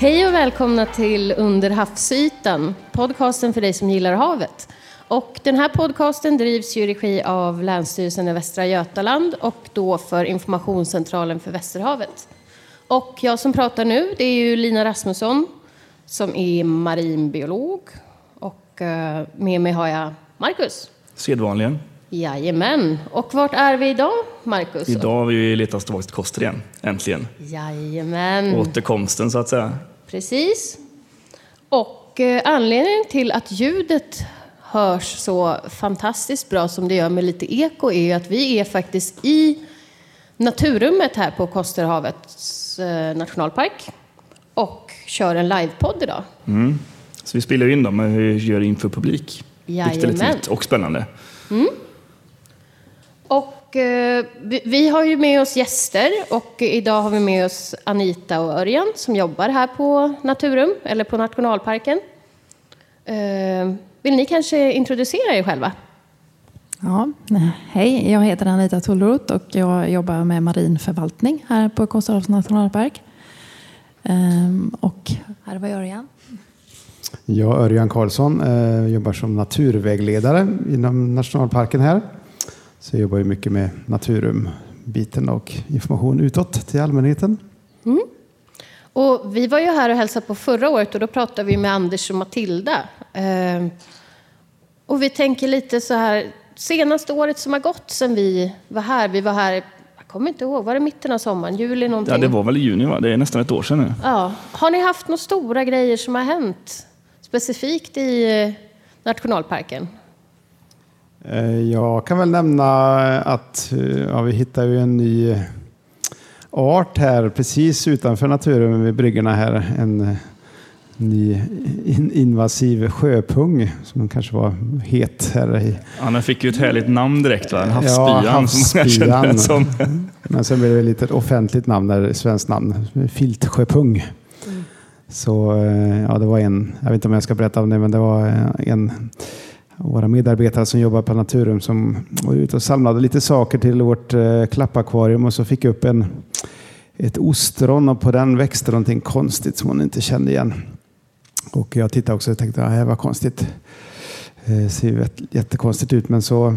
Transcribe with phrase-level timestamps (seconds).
[0.00, 4.68] Hej och välkomna till Under havsytan, podcasten för dig som gillar havet.
[5.08, 10.24] Och den här podcasten drivs i regi av Länsstyrelsen i Västra Götaland och då för
[10.24, 12.28] Informationscentralen för Västerhavet.
[12.88, 15.46] Och jag som pratar nu, det är ju Lina Rasmusson
[16.06, 17.80] som är marinbiolog.
[18.34, 20.90] Och eh, med mig har jag Marcus.
[21.14, 21.78] Sedvanligen.
[22.10, 22.98] Jajamän.
[23.10, 24.12] Och vart är vi idag,
[24.44, 24.88] Marcus?
[24.88, 27.28] Idag har vi letat tillbaka till Koster igen, äntligen.
[27.38, 28.54] Jajamän.
[28.54, 29.78] Återkomsten så att säga.
[30.10, 30.78] Precis.
[31.68, 34.24] Och eh, anledningen till att ljudet
[34.60, 39.24] hörs så fantastiskt bra som det gör med lite eko är att vi är faktiskt
[39.24, 39.58] i
[40.36, 43.88] naturrummet här på Kosterhavets eh, nationalpark
[44.54, 46.22] och kör en livepodd idag.
[46.46, 46.78] Mm.
[47.24, 49.44] Så vi spelar in dem, vi gör inför publik.
[49.66, 50.36] Vilket är lite Jajamän.
[50.36, 51.06] nytt och spännande.
[53.26, 54.24] Och eh,
[54.64, 58.86] vi, har ju med oss gäster och idag har vi med oss Anita och Örjan
[58.94, 62.00] som jobbar här på Naturum, eller på nationalparken.
[63.04, 65.72] Eh, vill ni kanske introducera er själva?
[66.80, 67.12] Ja,
[67.70, 73.02] hej, jag heter Anita Tullroth och jag jobbar med marin förvaltning här på Kosterhavs nationalpark.
[74.02, 75.10] Ehm, och
[75.44, 76.08] här var Örjan.
[77.24, 82.00] Jag, Örjan Karlsson, eh, jobbar som naturvägledare inom nationalparken här.
[82.80, 87.38] Så jag jobbar ju mycket med naturumbiten och information utåt till allmänheten.
[88.92, 91.72] Och vi var ju här och hälsade på förra året och då pratade vi med
[91.72, 92.88] Anders och Matilda.
[93.12, 93.66] Eh,
[94.86, 99.08] och vi tänker lite så här, senaste året som har gått sedan vi var här,
[99.08, 99.62] vi var här,
[100.06, 102.12] kommer inte ihåg, var det mitten av sommaren, juli någonting?
[102.12, 103.00] Ja, det var väl i juni, va?
[103.00, 103.92] Det är nästan ett år sedan nu.
[104.02, 104.32] Ja.
[104.52, 106.86] Har ni haft några stora grejer som har hänt
[107.20, 108.52] specifikt i eh,
[109.02, 109.88] nationalparken?
[111.24, 112.86] Eh, Jag kan väl nämna
[113.20, 115.36] att eh, ja, vi hittar ju en ny
[116.50, 119.62] art här precis utanför naturen vid bryggorna här.
[119.78, 120.14] En eh,
[120.96, 121.40] ny
[121.84, 124.54] in- invasiv sjöpung som kanske var
[124.84, 127.62] het här i Ja, den fick ju ett härligt namn direkt, va?
[127.62, 129.38] En Ja, havsspyan.
[129.38, 129.66] som.
[130.22, 132.74] Men sen blev det lite ett offentligt namn, där, svenskt namn,
[133.12, 134.04] Filtsjöpung.
[135.08, 137.78] Så eh, ja, det var en, jag vet inte om jag ska berätta om det,
[137.78, 138.34] men det var eh,
[138.72, 139.10] en
[139.84, 144.14] våra medarbetare som jobbar på Naturum som var ute och samlade lite saker till vårt
[144.14, 146.04] eh, klappakvarium och så fick jag upp en,
[146.96, 150.54] ett ostron och på den växte någonting konstigt som hon inte kände igen.
[151.52, 153.46] Och jag tittade också och tänkte, det här var konstigt.
[154.44, 156.56] Eh, det ser jättekonstigt ut, men så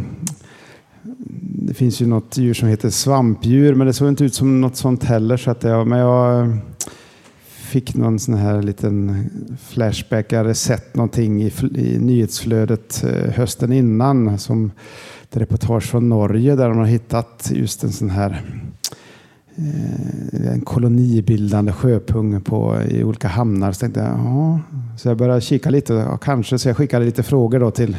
[1.39, 4.75] det finns ju något djur som heter svampdjur, men det såg inte ut som något
[4.75, 5.37] sånt heller.
[5.37, 6.57] Så att jag, men jag
[7.73, 9.29] fick någon sån här liten
[9.59, 10.31] flashback.
[10.31, 14.39] Jag hade sett någonting i, i nyhetsflödet eh, hösten innan.
[14.39, 14.71] Som
[15.23, 18.41] ett reportage från Norge där de har hittat just en sån här
[19.55, 23.71] eh, en kolonibildande sjöpung på, i olika hamnar.
[23.71, 24.59] Så tänkte jag, ja.
[24.97, 26.59] Så jag började kika lite, ja, kanske.
[26.59, 27.97] Så jag skickade lite frågor då till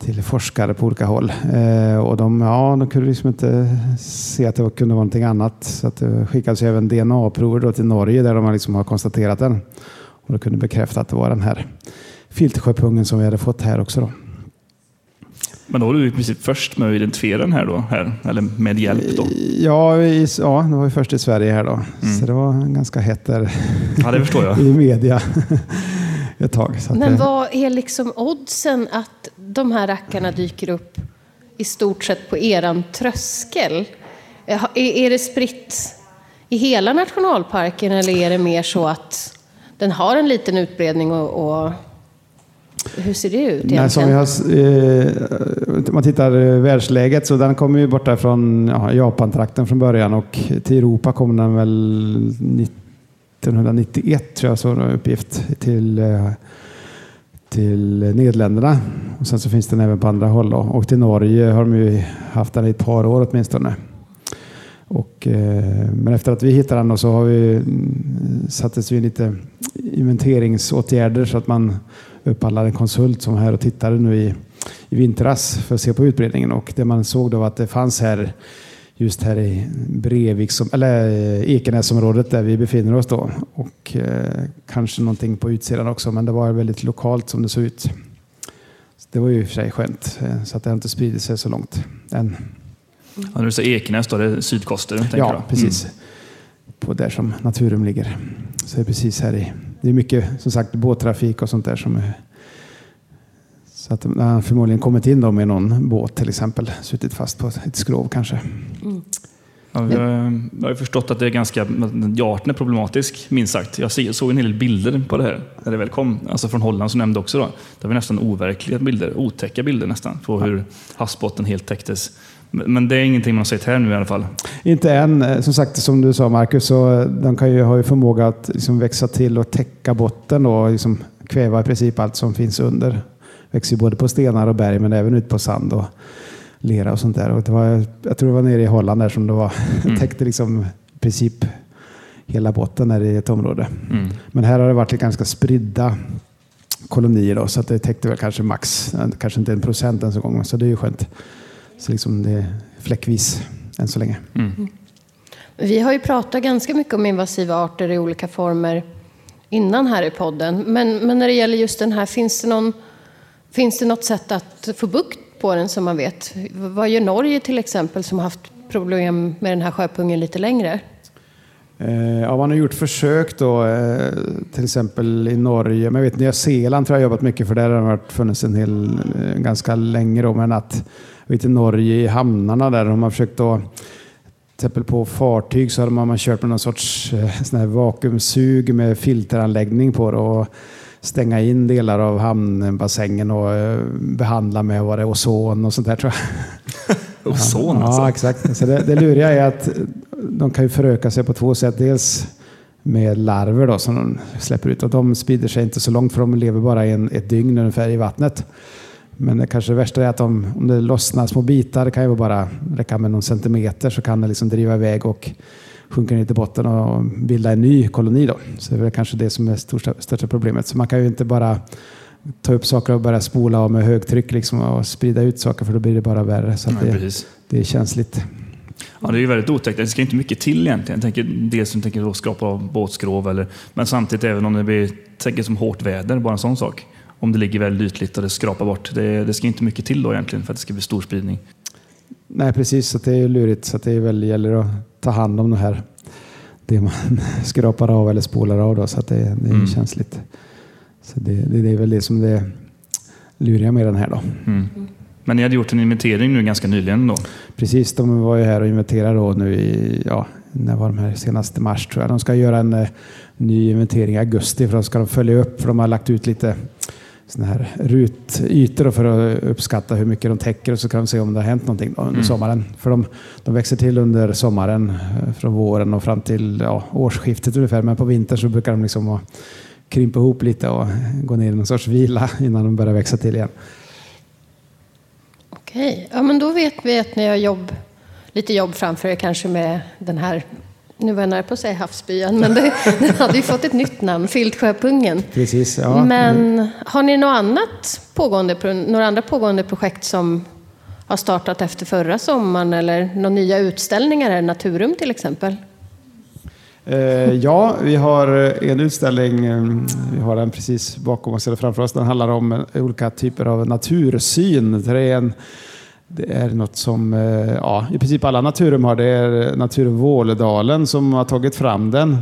[0.00, 1.32] till forskare på olika håll.
[1.52, 5.64] Eh, och de, ja, de kunde liksom inte se att det kunde vara någonting annat.
[5.64, 9.60] Så att det skickades även DNA-prover till Norge där de liksom har konstaterat den.
[10.26, 11.66] Och de kunde bekräfta att det var den här
[12.28, 14.00] filtsjöpungen som vi hade fått här också.
[14.00, 14.10] Då.
[15.66, 18.42] Men då var du i princip först med att identifiera den här då, här, eller
[18.42, 19.26] med hjälp då.
[19.58, 21.80] Ja, i, ja, det var ju först i Sverige här då.
[22.20, 23.52] Så det var ganska hett där
[23.96, 24.58] Ja, det förstår jag.
[24.60, 25.22] i media
[26.40, 26.80] ett tag.
[26.80, 30.96] Så Men vad är liksom oddsen att de här rackarna dyker upp
[31.56, 33.84] i stort sett på eran tröskel?
[34.46, 35.94] Eh, Är, det spritt
[36.48, 39.38] i hela nationalparken eller är det mer så att
[39.78, 41.72] den har en liten utbredning och, och
[42.96, 45.16] hur ser det ut Nej, som egentligen?
[45.68, 49.78] har, eh, man tittar eh, världsläget så den kommer ju borta från ja, Japantrakten från
[49.78, 52.66] början och till Europa kom den väl
[53.40, 56.30] 1991 tror jag så en uppgift till, eh,
[57.48, 58.78] till Nederländerna.
[59.18, 60.56] Och sen så finns den även på andra håll då.
[60.56, 63.74] och till Norge har de ju haft den i ett par år åtminstone.
[64.88, 69.34] Och, eh, men efter att vi hittade den så har vi mm, sattes vi lite
[69.74, 71.76] inventeringsåtgärder så att man
[72.24, 74.34] upphandlade en konsult som var här och tittade nu i,
[74.88, 76.52] i vintras för att se på utbredningen.
[76.52, 78.32] Och det man såg då var att det fanns här
[79.00, 83.30] just här i Brevik, som, eller eh, Ekenäsområdet där vi befinner oss då.
[83.54, 87.64] Och eh, kanske någonting på utsidan också, men det var väldigt lokalt som det såg
[87.64, 87.80] ut.
[88.96, 91.22] Så det var ju i och för sig skönt, eh, så att det inte spridit
[91.22, 92.36] sig så långt än.
[93.14, 95.08] Ja, när du säger Ekenäs, då är det Sydkoster?
[95.12, 95.48] Ja, jag.
[95.48, 95.86] precis.
[96.78, 98.16] På där som Naturum ligger.
[98.64, 99.52] Så det är precis här i.
[99.80, 102.12] Det är mycket som sagt båttrafik och sånt där som är
[103.90, 107.38] så att när han förmodligen kommit in då med någon båt till exempel, suttit fast
[107.38, 108.40] på ett skrov kanske.
[109.72, 110.00] Ja, jag,
[110.62, 111.66] har ju förstått att det är ganska,
[112.16, 113.78] ja, arten är problematisk, minst sagt.
[113.78, 116.18] Jag såg en hel del bilder på det här när det väl kom.
[116.28, 117.38] Alltså från Holland som nämnde också.
[117.38, 117.48] Då.
[117.80, 120.64] Det var nästan overkliga bilder, otäcka bilder nästan, på hur
[120.96, 122.10] havsbotten helt täcktes.
[122.50, 124.26] Men det är ingenting man har sett här nu i alla fall?
[124.62, 125.42] Inte än.
[125.42, 128.78] Som sagt, som du sa Marcus, så de kan ju ha ju förmåga att liksom
[128.78, 133.00] växa till och täcka botten och liksom kväva i princip allt som finns under.
[133.50, 135.84] Växer både på stenar och berg men även ut på sand och
[136.58, 137.30] lera och sånt där.
[137.30, 139.52] Och det var, jag tror det var nere i Holland där som det var,
[139.84, 139.96] mm.
[140.00, 141.44] täckte liksom i princip
[142.26, 143.66] hela botten där i ett område.
[143.90, 144.08] Mm.
[144.28, 145.96] Men här har det varit ganska spridda
[146.88, 150.22] kolonier då, så att det täckte väl kanske max, kanske inte en procent ens en
[150.22, 151.08] gång, så det är ju skönt.
[151.78, 152.46] Så liksom det är
[152.80, 153.42] fläckvis
[153.78, 154.16] än så länge.
[154.34, 154.68] Mm.
[155.56, 158.84] Vi har ju pratat ganska mycket om invasiva arter i olika former
[159.48, 160.64] innan här i podden.
[160.66, 162.72] Men, men när det gäller just den här, finns det, någon,
[163.52, 166.34] finns det något sätt att få bukt på den som man vet?
[166.52, 170.80] Vad gör Norge till exempel som har haft problem med den här sjöpungen lite längre?
[171.78, 174.12] Eh, ja, man har gjort försök då, eh,
[174.52, 175.90] till exempel i Norge.
[175.90, 178.54] Men jag vet Nya Zeeland tror jag jobbat mycket för där har det funnits en
[178.54, 180.22] hel, eh, ganska länge.
[180.22, 180.84] Då, men att,
[181.26, 185.82] vet i Norge i hamnarna där har man försökt då, till exempel på fartyg så
[185.82, 187.12] har man, kört med någon sorts
[187.44, 190.46] sån här vakuumsug med filteranläggning på det och
[191.00, 196.12] stänga in delar av hamnbassängen och behandla med vad det ozon och sånt där tror
[196.12, 196.96] jag.
[197.32, 198.02] ozon ja, alltså?
[198.02, 198.56] Ja, exakt.
[198.56, 199.68] Så det, det luriga är att
[200.22, 201.78] de kan ju föröka sig på två sätt.
[201.78, 202.26] Dels
[202.82, 206.20] med larver då, som de släpper ut och de sprider sig inte så långt för
[206.20, 208.46] de lever bara en, ett dygn ungefär i vattnet.
[209.16, 212.16] Men det kanske värsta är att de, om det lossnar små bitar, det kan ju
[212.16, 215.30] bara räcka med någon centimeter, så kan det liksom driva iväg och
[215.90, 218.26] sjunka ner till botten och bilda en ny koloni.
[218.26, 218.38] Då.
[218.58, 220.66] Så det är kanske det som är största, största problemet.
[220.66, 221.60] Så man kan ju inte bara
[222.42, 225.72] ta upp saker och börja spola av med högtryck liksom och sprida ut saker för
[225.72, 226.56] då blir det bara värre.
[226.56, 228.24] Så Nej, det, det är känsligt.
[229.00, 229.76] Ja, det är ju väldigt otäckt.
[229.76, 230.98] Det ska inte mycket till egentligen.
[230.98, 234.90] Jag tänker dels som tänker skrapa av båtskrov, eller, men samtidigt även om det blir
[235.18, 236.86] tänker som hårt väder, bara en sån sak.
[237.18, 238.94] Om det ligger väldigt ytligt och det skrapar bort.
[238.94, 241.38] Det, det ska inte mycket till då egentligen för att det ska bli stor spridning.
[242.26, 242.88] Nej, precis.
[242.88, 243.64] Så det är lurigt.
[243.64, 244.66] Så det är väl, gäller att
[245.00, 245.82] ta hand om det här.
[246.66, 246.92] Det man
[247.44, 248.76] skrapar av eller spolar av.
[248.76, 249.66] Då, så att det, det är mm.
[249.66, 250.20] känsligt.
[251.02, 252.42] Så det, det, det, är väl det som det
[253.38, 254.08] luriga med den här.
[254.08, 254.20] Då.
[254.46, 254.68] Mm.
[255.24, 257.16] Men ni hade gjort en inventering nu ganska nyligen då?
[257.56, 261.14] Precis, de var ju här och inventerade då nu i, ja, när var de här
[261.14, 262.10] senaste mars tror jag.
[262.10, 262.88] De ska göra en eh,
[263.36, 266.26] ny inventering i augusti för då ska de följa upp för de har lagt ut
[266.26, 266.54] lite
[267.30, 271.20] såna här rutytor för att uppskatta hur mycket de täcker och så kan de se
[271.20, 272.24] om det har hänt någonting under mm.
[272.24, 272.64] sommaren.
[272.78, 273.06] För de,
[273.44, 277.82] de, växer till under sommaren, eh, från våren och fram till ja, årsskiftet ungefär.
[277.82, 279.20] Men på vintern så brukar de liksom
[279.88, 280.86] krympa ihop lite och
[281.22, 283.48] gå ner i någon sorts vila innan de börjar växa till igen.
[285.50, 287.72] Okej, ja, men då vet vi att ni har jobb,
[288.32, 290.44] lite jobb framför er kanske med den här
[291.00, 293.72] nu var jag nära på att säga havsbyen, men det, den hade ju fått ett
[293.72, 295.22] nytt namn, Filtsjöpungen.
[295.34, 296.04] Precis, ja.
[296.04, 300.44] Men har ni något annat pågående, några andra pågående projekt som
[301.06, 305.56] har startat efter förra sommaren eller några nya utställningar, Naturum till exempel?
[306.84, 308.28] Eh, ja, vi har
[308.64, 309.62] en utställning, eh,
[310.14, 311.92] vi har den precis bakom oss eller framför oss.
[311.92, 314.82] Den handlar om eh, olika typer av natursyn.
[314.82, 315.32] Det är, en,
[316.12, 318.96] det är något som eh, ja, i princip alla Naturum har.
[318.96, 322.12] Det är Naturum Våledalen som har tagit fram den.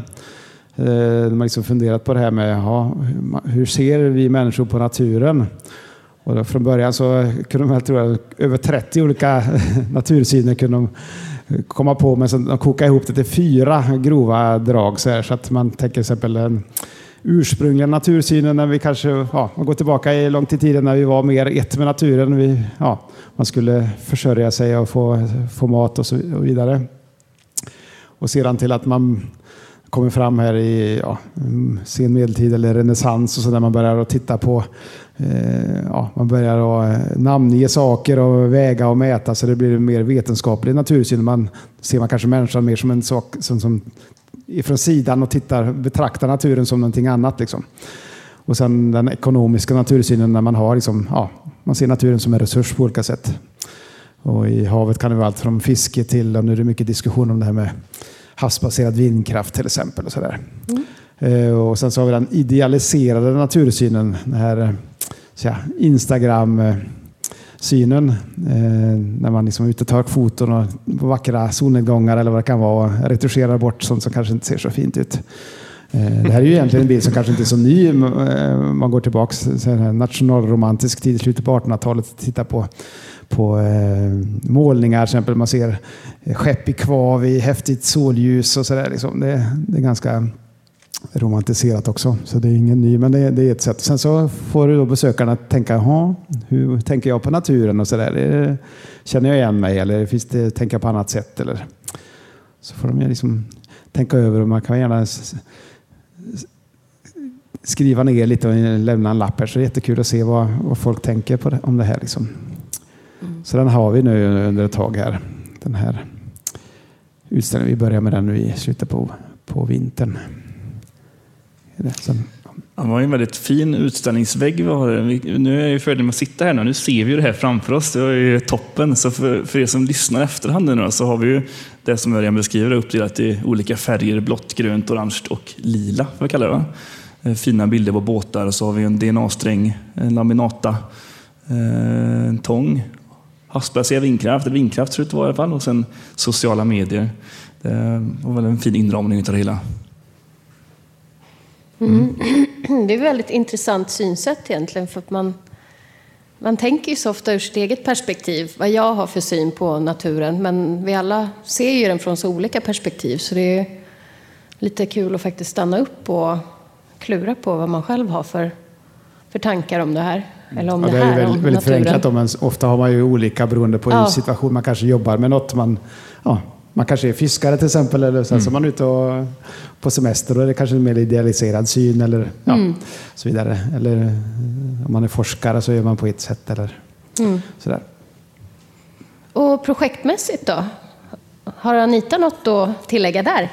[0.76, 2.95] Eh, de har liksom funderat på det här med ja,
[3.45, 5.47] hur ser vi människor på naturen?
[6.25, 9.42] Och från början så kunde de, tror jag, över 30 olika
[9.92, 10.88] natursyner kunde de
[11.49, 15.00] eh, komma på, men sen kokade ihop det till fyra grova drag.
[15.00, 16.64] Så, här, så att man tänker till exempel en,
[17.28, 21.04] ursprungliga natursynen när vi kanske ja, man går tillbaka i långt i tiden när vi
[21.04, 22.37] var mer ett med naturen.
[22.37, 23.00] Vi, ja,
[23.37, 26.80] man skulle försörja sig och få, få mat och så vidare.
[28.00, 29.26] Och sedan till att man
[29.90, 31.18] kommer fram här i ja,
[31.85, 34.64] sen medeltid eller renässans och så där man börjar att titta på
[35.20, 39.75] Eh, ja, man börjar att eh, namnge saker och väga och mäta så det blir
[39.75, 41.25] en mer vetenskaplig natursyn.
[41.25, 41.49] Man
[41.80, 43.80] ser man kanske människan mer som en sak som, som
[44.49, 47.40] ifrån sidan och tittar, betraktar naturen som någonting annat.
[47.40, 47.64] Liksom.
[48.31, 51.31] Och sen den ekonomiska natursynen när man har liksom, ja,
[51.64, 53.38] man ser naturen som en resurs på olika sätt.
[54.23, 56.87] Och I havet kan det vara allt från fiske till, och nu är det mycket
[56.87, 57.71] diskussion om det här med
[58.35, 60.07] havsbaserad vindkraft till exempel.
[60.07, 60.38] Och, så där.
[60.69, 60.85] Mm.
[61.19, 64.17] Eh, och sen så har vi den idealiserade natursynen.
[64.25, 64.76] Den här
[65.78, 66.98] Instagram-synen.
[67.62, 70.66] Eh, när man liksom är ute och tar foton och
[70.98, 74.46] på vackra solnedgångar eller vad det kan vara och retuscherar bort sånt som kanske inte
[74.46, 75.20] ser så fint ut.
[75.90, 77.88] Eh, det här är ju egentligen en bild som kanske inte är så ny.
[77.88, 82.66] Eh, man går tillbaka till nationalromantisk tid i slutet på 1800-talet och tittar på,
[83.28, 85.06] på eh, målningar.
[85.06, 85.76] Till exempel man ser
[86.34, 88.90] skepp i kvav i häftigt solljus och sådär.
[88.90, 89.20] Liksom.
[89.20, 90.28] Det, det är ganska
[91.12, 92.17] romantiserat också.
[92.25, 93.81] Så det är ingen ny, men det, det är ett sätt.
[93.81, 96.14] Sen så får du då besökarna tänka, Jaha,
[96.49, 98.59] hur tänker jag på naturen och sådär.
[99.05, 101.40] Känner jag igen mig eller finns det tänka på annat sätt?
[101.40, 101.67] Eller,
[102.61, 103.45] så får de liksom
[103.93, 105.07] tänka över och man kan gärna
[107.62, 109.47] skriva ner lite och lämna en lapp här.
[109.47, 111.99] Så det är jättekul att se vad, vad folk tänker på det, om det här.
[112.00, 112.28] Liksom.
[113.21, 113.45] Mm.
[113.45, 115.21] Så den har vi nu under ett tag här.
[115.62, 116.05] Den här
[117.28, 117.78] utställningen.
[117.78, 119.11] Vi börjar med den nu i slutet på,
[119.47, 120.19] på vintern.
[122.00, 122.25] Sen,
[122.75, 125.38] det var en väldigt fin utställningsvägg vi har.
[125.38, 126.64] Nu är jag färdig med att sitta här nu.
[126.64, 127.92] Nu ser vi det här framför oss.
[127.92, 128.97] Det är ju toppen.
[128.97, 131.42] Så för, för er som lyssnar efterhand nu så har vi ju
[131.85, 134.20] det som Örjan beskriver uppdelat i olika färger.
[134.20, 136.06] Blått, grönt, orange och lila.
[136.18, 136.64] Vad vi kallar det, va?
[137.23, 138.47] Eh, fina bilder på båtar.
[138.47, 140.76] Och så har vi en DNA-sträng, en laminata,
[141.47, 142.82] eh, en tång,
[143.49, 145.52] havsbaserad vindkraft, eller vindkraft det ut det vara i alla fall.
[145.52, 147.11] Och sen sociala medier.
[147.62, 149.58] Det var väl en fin inramning av det hela.
[151.80, 152.16] Mm.
[152.87, 154.88] Det är ett väldigt intressant synsätt egentligen.
[154.88, 155.35] För att man,
[156.38, 159.78] man tänker ju så ofta ur sitt eget perspektiv, vad jag har för syn på
[159.78, 160.42] naturen.
[160.42, 163.18] Men vi alla ser ju den från så olika perspektiv.
[163.18, 163.66] Så det är
[164.58, 166.37] lite kul att faktiskt stanna upp och
[166.99, 168.50] klura på vad man själv har för,
[169.30, 170.26] för tankar om det här.
[170.56, 172.04] Eller om ja, det, här, är väldigt, väldigt förenklat.
[172.04, 174.06] Om man, ofta har man ju olika beroende på ja.
[174.06, 174.52] situation.
[174.52, 175.54] Man kanske jobbar med något.
[175.54, 175.78] Man,
[176.25, 176.40] ja,
[176.72, 178.44] man kanske är fiskare till exempel, eller sen mm.
[178.44, 179.26] så är man ute och,
[179.80, 180.40] på semester.
[180.40, 182.75] Är det kanske en mer idealiserad syn eller ja, mm.
[183.14, 183.58] så vidare.
[183.76, 183.96] Eller
[184.87, 186.50] om man är forskare så gör man på ett sätt.
[186.50, 186.78] Eller
[187.18, 187.40] mm.
[187.58, 187.80] sådär.
[189.32, 190.64] Och projektmässigt då?
[191.56, 193.52] Har Anita något att tillägga där?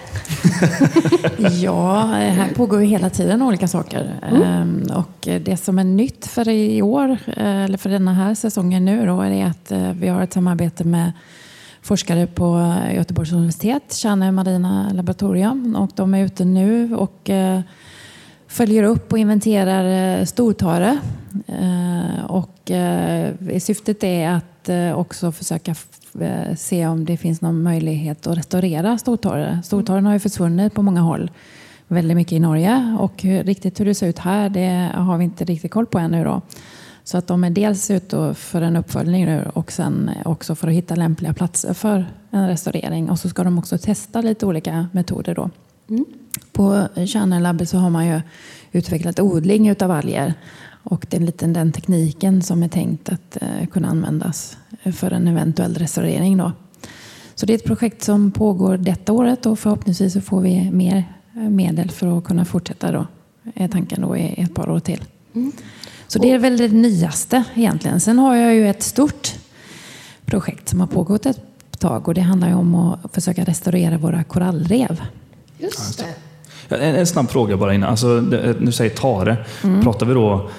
[1.62, 4.19] ja, här pågår ju hela tiden olika saker.
[4.29, 4.41] Mm.
[4.41, 9.05] Ehm, och det som är nytt för i år, eller för denna här säsongen nu,
[9.05, 11.12] då, är att eh, vi har ett samarbete med
[11.86, 15.75] forskare på eh, Göteborgs universitet, Tjärnö marina laboratorium.
[15.75, 17.62] Och de är ute nu och eh,
[18.48, 20.98] följer upp och inventerar eh, stortare.
[22.27, 22.72] Och
[23.60, 25.75] syftet är att också försöka
[26.58, 29.62] se om det finns någon möjlighet att restaurera Stortare.
[29.63, 31.32] Stortaren har ju försvunnit på många håll.
[31.88, 35.46] Väldigt mycket i Norge och riktigt hur det ser ut här det har vi inte
[35.46, 36.24] riktigt koll på ännu.
[36.24, 36.42] Då.
[37.05, 40.74] Så att de är dels ute för en uppföljning nu och sen också för att
[40.74, 43.09] hitta lämpliga platser för en restaurering.
[43.09, 45.50] Och så ska de också testa lite olika metoder då.
[45.89, 46.05] Mm.
[46.51, 48.21] På Kärnelabbet så har man ju
[48.71, 50.33] utvecklat odling utav alger.
[50.83, 55.27] Och det är lite den tekniken som är tänkt att eh, kunna användas för en
[55.27, 56.38] eventuell restaurering.
[56.38, 56.51] Då.
[57.35, 61.03] Så det är ett projekt som pågår detta året och förhoppningsvis så får vi mer
[61.35, 63.07] eh, medel för att kunna fortsätta då,
[63.55, 65.03] är tanken då i ett par år till.
[65.33, 65.51] Mm.
[66.07, 68.00] Så det är väl det nyaste egentligen.
[68.00, 69.33] Sen har jag ju ett stort
[70.25, 71.39] projekt som har pågått ett
[71.79, 75.01] tag och det handlar ju om att försöka restaurera våra korallrev.
[75.57, 76.05] Just
[76.69, 76.75] det.
[76.75, 77.89] En, en snabb fråga bara innan.
[77.89, 78.07] Alltså,
[78.59, 79.38] nu säger tare.
[79.63, 79.81] Mm.
[79.81, 80.50] Pratar vi då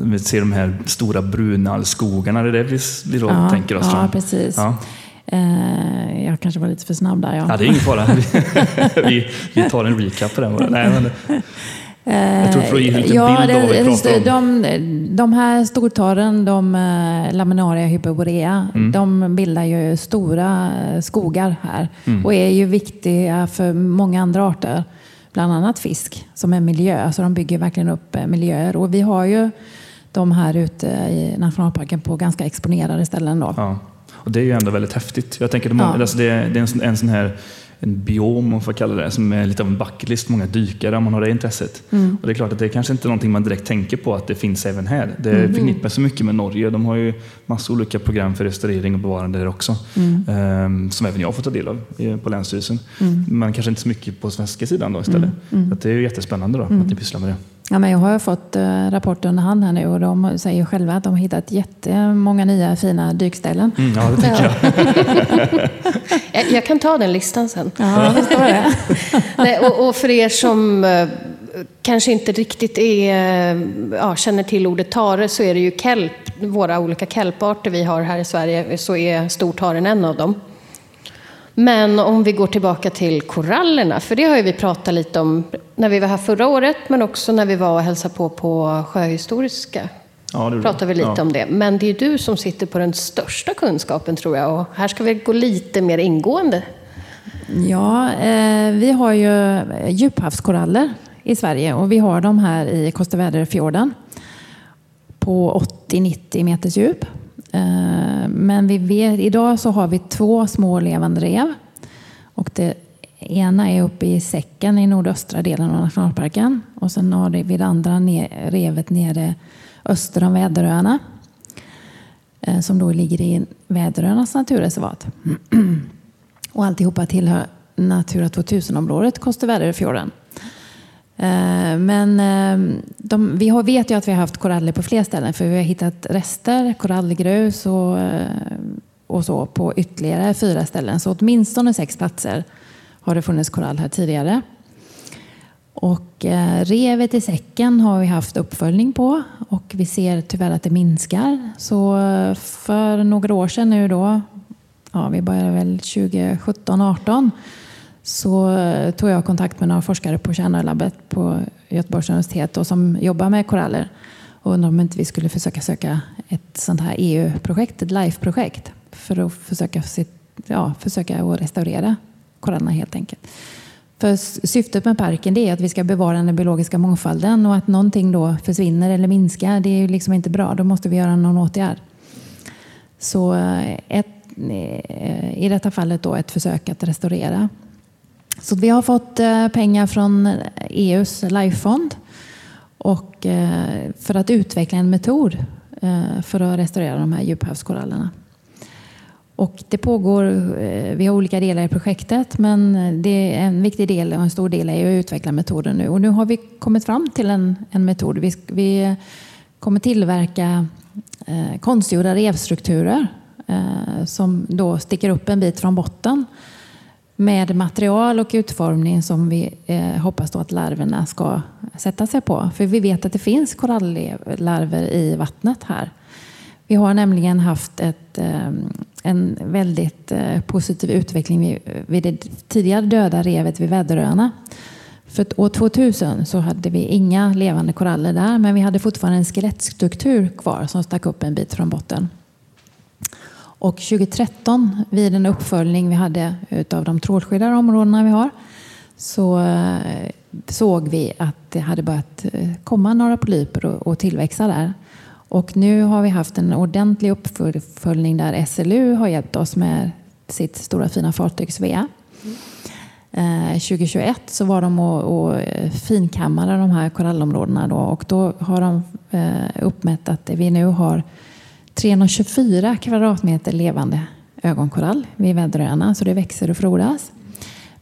[0.00, 3.86] vi ser de här stora brunallskogarna, det är det vi, vi då ja, tänker oss?
[3.92, 4.56] Ja, precis.
[4.56, 4.76] Ja.
[5.26, 7.36] Eh, jag kanske var lite för snabb där.
[7.36, 8.06] Ja, ja det är ingen fara.
[9.08, 10.66] vi, vi tar en recap på den.
[10.70, 11.10] Nej, men,
[12.12, 14.62] jag tror för att ge lite ja, bild av vad vi pratar om.
[14.62, 18.92] De, de här stortaren, de eh, Laminaria hyperborea, mm.
[18.92, 22.24] de bildar ju stora eh, skogar här mm.
[22.24, 24.84] och är ju viktiga för många andra arter.
[25.32, 28.76] Bland annat fisk som är miljö, så de bygger verkligen upp eh, miljöer.
[28.76, 29.50] Och vi har ju
[30.12, 33.40] de här ute i nationalparken på ganska exponerade ställen.
[33.40, 33.54] Då.
[33.56, 33.78] Ja.
[34.12, 35.36] Och det är ju ändå väldigt häftigt.
[35.40, 35.84] Jag tänker, ja.
[35.84, 37.36] alltså det, det är en, en sån här
[37.80, 40.96] en biom, om man får kalla det, som är lite av en bucketlist många dykare
[40.96, 41.82] om man har det intresset.
[41.90, 42.16] Mm.
[42.20, 44.14] Och det är klart att det är kanske inte är någonting man direkt tänker på
[44.14, 45.14] att det finns även här.
[45.18, 45.54] Det mm.
[45.54, 46.70] förknippas så mycket med Norge.
[46.70, 47.14] De har ju
[47.46, 49.76] massa olika program för restaurering och bevarande där också.
[49.94, 50.64] Mm.
[50.64, 51.80] Um, som även jag får ta del av
[52.22, 52.78] på Länsstyrelsen.
[53.00, 53.24] Mm.
[53.28, 55.30] Men kanske inte så mycket på svenska sidan då istället.
[55.50, 55.64] Mm.
[55.64, 55.70] mm.
[55.70, 57.36] Så det är ju jättespännande då, att ni pysslar med det.
[57.70, 60.92] Ja, men jag har fått äh, rapporter under hand här nu och de säger själva
[60.92, 63.72] att de har hittat jättemånga nya fina dykställen.
[63.78, 65.70] Mm, ja, det tycker jag.
[66.44, 66.52] jag.
[66.52, 66.66] jag.
[66.66, 67.70] kan ta den listan sen.
[67.76, 68.72] Ja, det står det.
[69.36, 71.08] Nej, och, och, för er som äh,
[71.82, 76.12] kanske inte riktigt är, äh, ja, känner till ordet tare så är det ju kelp,
[76.40, 80.40] våra olika kelparter vi har här i Sverige, så är stortaren en av dem.
[81.58, 85.44] Men om vi går tillbaka till korallerna, för det har vi pratat lite om
[85.74, 88.82] när vi var här förra året, men också när vi var och hälsade på på
[88.88, 89.88] Sjöhistoriska.
[90.32, 91.22] Ja, det pratade vi lite ja.
[91.22, 91.46] om det.
[91.50, 94.60] Men det är du som sitter på den största kunskapen tror jag.
[94.60, 96.62] Och här ska vi gå lite mer ingående.
[97.68, 103.94] Ja, eh, vi har ju djuphavskoraller i Sverige och vi har dem här i Kosterväderfjorden
[105.18, 107.04] på 80-90 meters djup.
[107.56, 111.54] Eh, men vi vet, idag så har vi två små levande rev.
[112.22, 112.74] Och det
[113.18, 116.62] ena är uppe i Säcken i nordöstra delen av nationalparken.
[116.74, 118.00] Och sen har vi det andra
[118.48, 119.34] revet nere
[119.84, 120.98] öster om Väderöarna.
[122.40, 125.06] Eh, som då ligger i Väderöarnas naturreservat.
[126.52, 127.46] Och alltihopa tillhör
[127.76, 130.10] Natura 2000-området Kosteväderöfjorden.
[131.16, 135.32] Eh, men ehm, de, vi vet ju att vi har haft koraller på fler ställen
[135.32, 138.26] för vi har hittat rester, korallgrus och, eh,
[139.06, 141.00] och så på ytterligare fyra ställen.
[141.00, 142.44] Så åtminstone sex platser
[143.00, 144.42] har det funnits korall här tidigare.
[145.74, 150.62] Och eh, revet i säcken har vi haft uppföljning på och vi ser tyvärr att
[150.62, 151.50] det minskar.
[151.58, 151.96] Så
[152.38, 154.20] för några år sedan nu då,
[154.92, 157.30] ja vi började väl 2017-18,
[158.06, 162.98] så eh, tog jag kontakt med några forskare på Kärnölabbet på Göteborgs universitet och som
[163.00, 163.88] jobbar med koraller
[164.42, 169.26] och undrade om inte vi skulle försöka söka ett sånt här EU-projekt, ett LIFE-projekt för
[169.26, 169.82] att försöka,
[170.46, 171.96] ja, försöka att restaurera
[172.40, 173.26] korallerna helt enkelt.
[173.98, 178.12] För syftet med parken är att vi ska bevara den biologiska mångfalden och att någonting
[178.12, 180.54] då försvinner eller minskar, det är ju liksom inte bra.
[180.54, 181.76] Då måste vi göra någon åtgärd.
[182.98, 184.06] Så eh, ett,
[184.50, 187.48] eh, i detta fallet då ett försök att restaurera.
[188.40, 190.28] Så vi har fått eh, pengar från
[190.70, 191.94] EUs Lifefond
[192.78, 195.36] och eh, för att utveckla en metod
[195.82, 198.10] eh, för att restaurera de här djuphavskorallerna.
[199.36, 200.24] Och det pågår,
[200.94, 204.48] vi har olika delar i projektet, men det är en viktig del och en stor
[204.48, 205.88] del är att utveckla metoden nu.
[205.88, 208.18] Och nu har vi kommit fram till en, en metod.
[208.18, 208.96] Vi, vi
[209.58, 210.66] kommer tillverka
[211.26, 213.06] eh, konstgjorda revstrukturer
[213.46, 216.24] eh, som då sticker upp en bit från botten
[217.16, 221.40] med material och utformning som vi eh, hoppas då att larverna ska
[221.76, 222.50] sätta sig på.
[222.54, 225.90] För vi vet att det finns korallarver i vattnet här.
[226.66, 228.48] Vi har nämligen haft ett, eh,
[229.02, 232.16] en väldigt eh, positiv utveckling vid det
[232.48, 234.30] tidigare döda revet vid Väderöarna.
[235.06, 239.24] För år 2000 så hade vi inga levande koraller där, men vi hade fortfarande en
[239.24, 242.08] skelettstruktur kvar som stack upp en bit från botten.
[243.58, 246.34] Och 2013, vid en uppföljning vi hade
[246.70, 248.30] av de trålskyddade områdena vi har,
[248.96, 250.10] så eh,
[250.48, 252.24] såg vi att det hade börjat
[252.64, 254.72] komma några polyper och tillväxa där.
[255.28, 259.90] Och nu har vi haft en ordentlig uppföljning där SLU har hjälpt oss med
[260.28, 261.88] sitt stora fina fartyg Svea.
[262.24, 262.36] Mm.
[263.52, 265.40] 2021 så var de och, och
[265.72, 271.02] finkammade de här korallområdena då, och då har de eh, uppmätt att vi nu har
[271.76, 274.00] 324 kvadratmeter levande
[274.42, 277.12] ögonkorall vid Väderöarna, så det växer och frodas.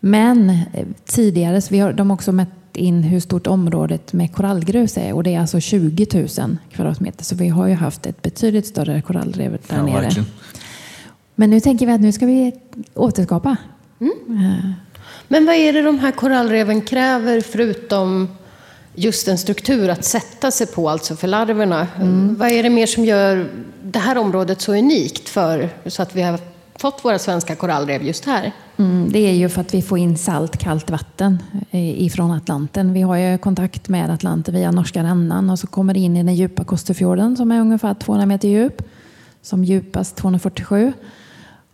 [0.01, 4.35] Men eh, tidigare, så vi har, de har också mätt in hur stort området med
[4.35, 6.07] korallgrus är och det är alltså 20
[6.39, 7.25] 000 kvadratmeter.
[7.25, 10.01] Så vi har ju haft ett betydligt större korallrev där ja, nere.
[10.01, 10.27] Verkligen.
[11.35, 12.53] Men nu tänker vi att nu ska vi
[12.95, 13.57] återskapa.
[14.01, 14.45] Mm.
[14.45, 14.71] Uh.
[15.29, 18.29] Men vad är det de här korallreven kräver förutom
[18.95, 21.89] just en struktur att sätta sig på, alltså för larverna?
[21.97, 22.37] Mm.
[22.39, 23.51] Vad är det mer som gör
[23.83, 26.39] det här området så unikt för så att vi har
[26.77, 28.53] fått våra svenska korallrev just här?
[28.77, 32.93] Mm, det är ju för att vi får in salt, kallt vatten eh, ifrån Atlanten.
[32.93, 36.23] Vi har ju kontakt med Atlanten via norska rännan och så kommer det in i
[36.23, 38.83] den djupa Kosterfjorden som är ungefär 200 meter djup,
[39.43, 40.93] som djupast 247.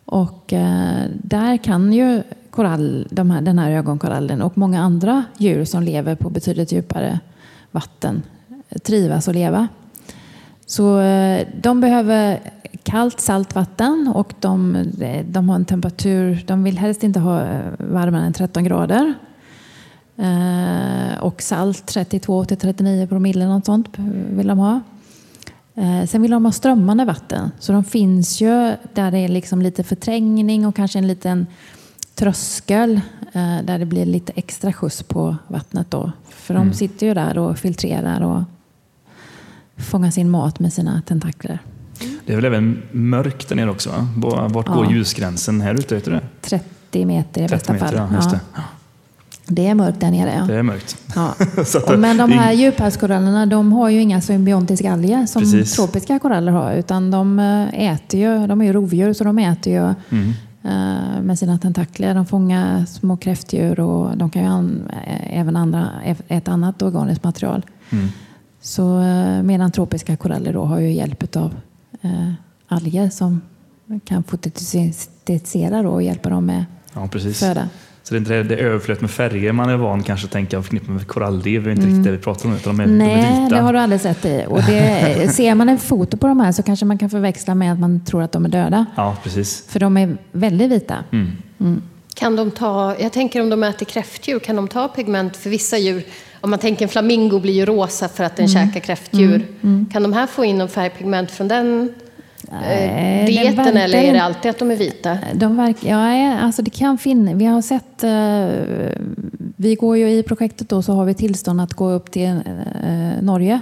[0.05, 5.65] Och eh, där kan ju korall, de här, den här ögonkorallen och många andra djur
[5.65, 7.21] som lever på betydligt djupare
[7.71, 8.23] vatten
[8.69, 9.69] eh, trivas och leva.
[10.67, 12.41] Så eh, de behöver
[12.83, 17.47] kallt saltvatten och de, eh, de har en temperatur, de vill helst inte ha
[17.79, 19.15] varmare än 13 grader.
[21.21, 23.89] Och salt 32 till 39 promille, något sånt
[24.31, 24.81] vill de ha.
[26.09, 29.85] Sen vill de ha strömmande vatten, så de finns ju där det är liksom lite
[29.85, 31.47] förträngning och kanske en liten
[32.15, 33.01] tröskel
[33.33, 36.13] eh, där det blir lite extra skjuts på vattnet då.
[36.29, 36.75] För de mm.
[36.75, 38.43] sitter ju där och filtrerar och
[39.77, 41.59] fångar sin mat med sina tentakler.
[42.27, 44.07] Det är väl även mörkt där nere också?
[44.17, 44.49] Va?
[44.49, 44.93] Vart går ja.
[44.93, 46.01] ljusgränsen här ute?
[46.01, 46.21] Du det?
[46.41, 47.95] 30 meter i bästa fall.
[47.95, 48.41] Ja, just det.
[48.55, 48.63] Ja.
[49.47, 50.35] det är mörkt där nere.
[50.39, 50.45] Ja.
[50.45, 50.97] Det är mörkt.
[51.15, 51.35] Ja.
[51.97, 55.77] Men de här djuphavskorallerna de har ju inga symbiontiska alger som Precis.
[55.77, 56.73] tropiska koraller har.
[56.73, 60.33] Utan de eh, äter ju, de är ju rovdjur så de äter ju mm.
[61.31, 62.15] Eh, med sina tentakler.
[62.15, 64.83] De fångar små kräftdjur och de kan ju
[65.27, 65.91] även andra,
[66.29, 67.67] ett annat organiskt material.
[67.91, 68.09] Mm.
[68.61, 71.55] Så eh, medan tropiska koraller då har ju hjälp av
[72.03, 72.33] eh,
[72.69, 73.41] alger som
[74.05, 76.65] kan fotosyntesera och hjälpa dem med
[76.95, 77.41] ja, precis.
[77.41, 77.69] föda.
[78.11, 80.59] Så det är inte det, det överflödet med färger man är van kanske att tänka
[80.59, 81.65] och förknippa med korallrev.
[81.65, 83.55] Det är inte riktigt det vi pratar om, utan de är, de är Nej, vita.
[83.57, 84.45] det har du alldeles rätt i.
[84.49, 87.73] Och det, ser man en foto på de här så kanske man kan förväxla med
[87.73, 88.87] att man tror att de är döda.
[88.97, 89.65] Ja, precis.
[89.69, 90.97] För de är väldigt vita.
[91.13, 91.83] Mm.
[92.15, 95.79] Kan de ta, jag tänker om de äter kräftdjur, kan de ta pigment för vissa
[95.79, 96.03] djur?
[96.41, 99.47] Om man tänker en flamingo blir ju rosa för att den käkar kräftdjur.
[99.93, 101.95] Kan de här få in någon färgpigment från den
[102.53, 105.19] Nej, det dieten verkar eller är det alltid att de är vita?
[105.35, 107.35] De verk, ja, alltså det kan finnas.
[107.35, 108.95] Vi har sett, eh,
[109.57, 113.23] vi går ju i projektet då så har vi tillstånd att gå upp till eh,
[113.23, 113.61] Norge,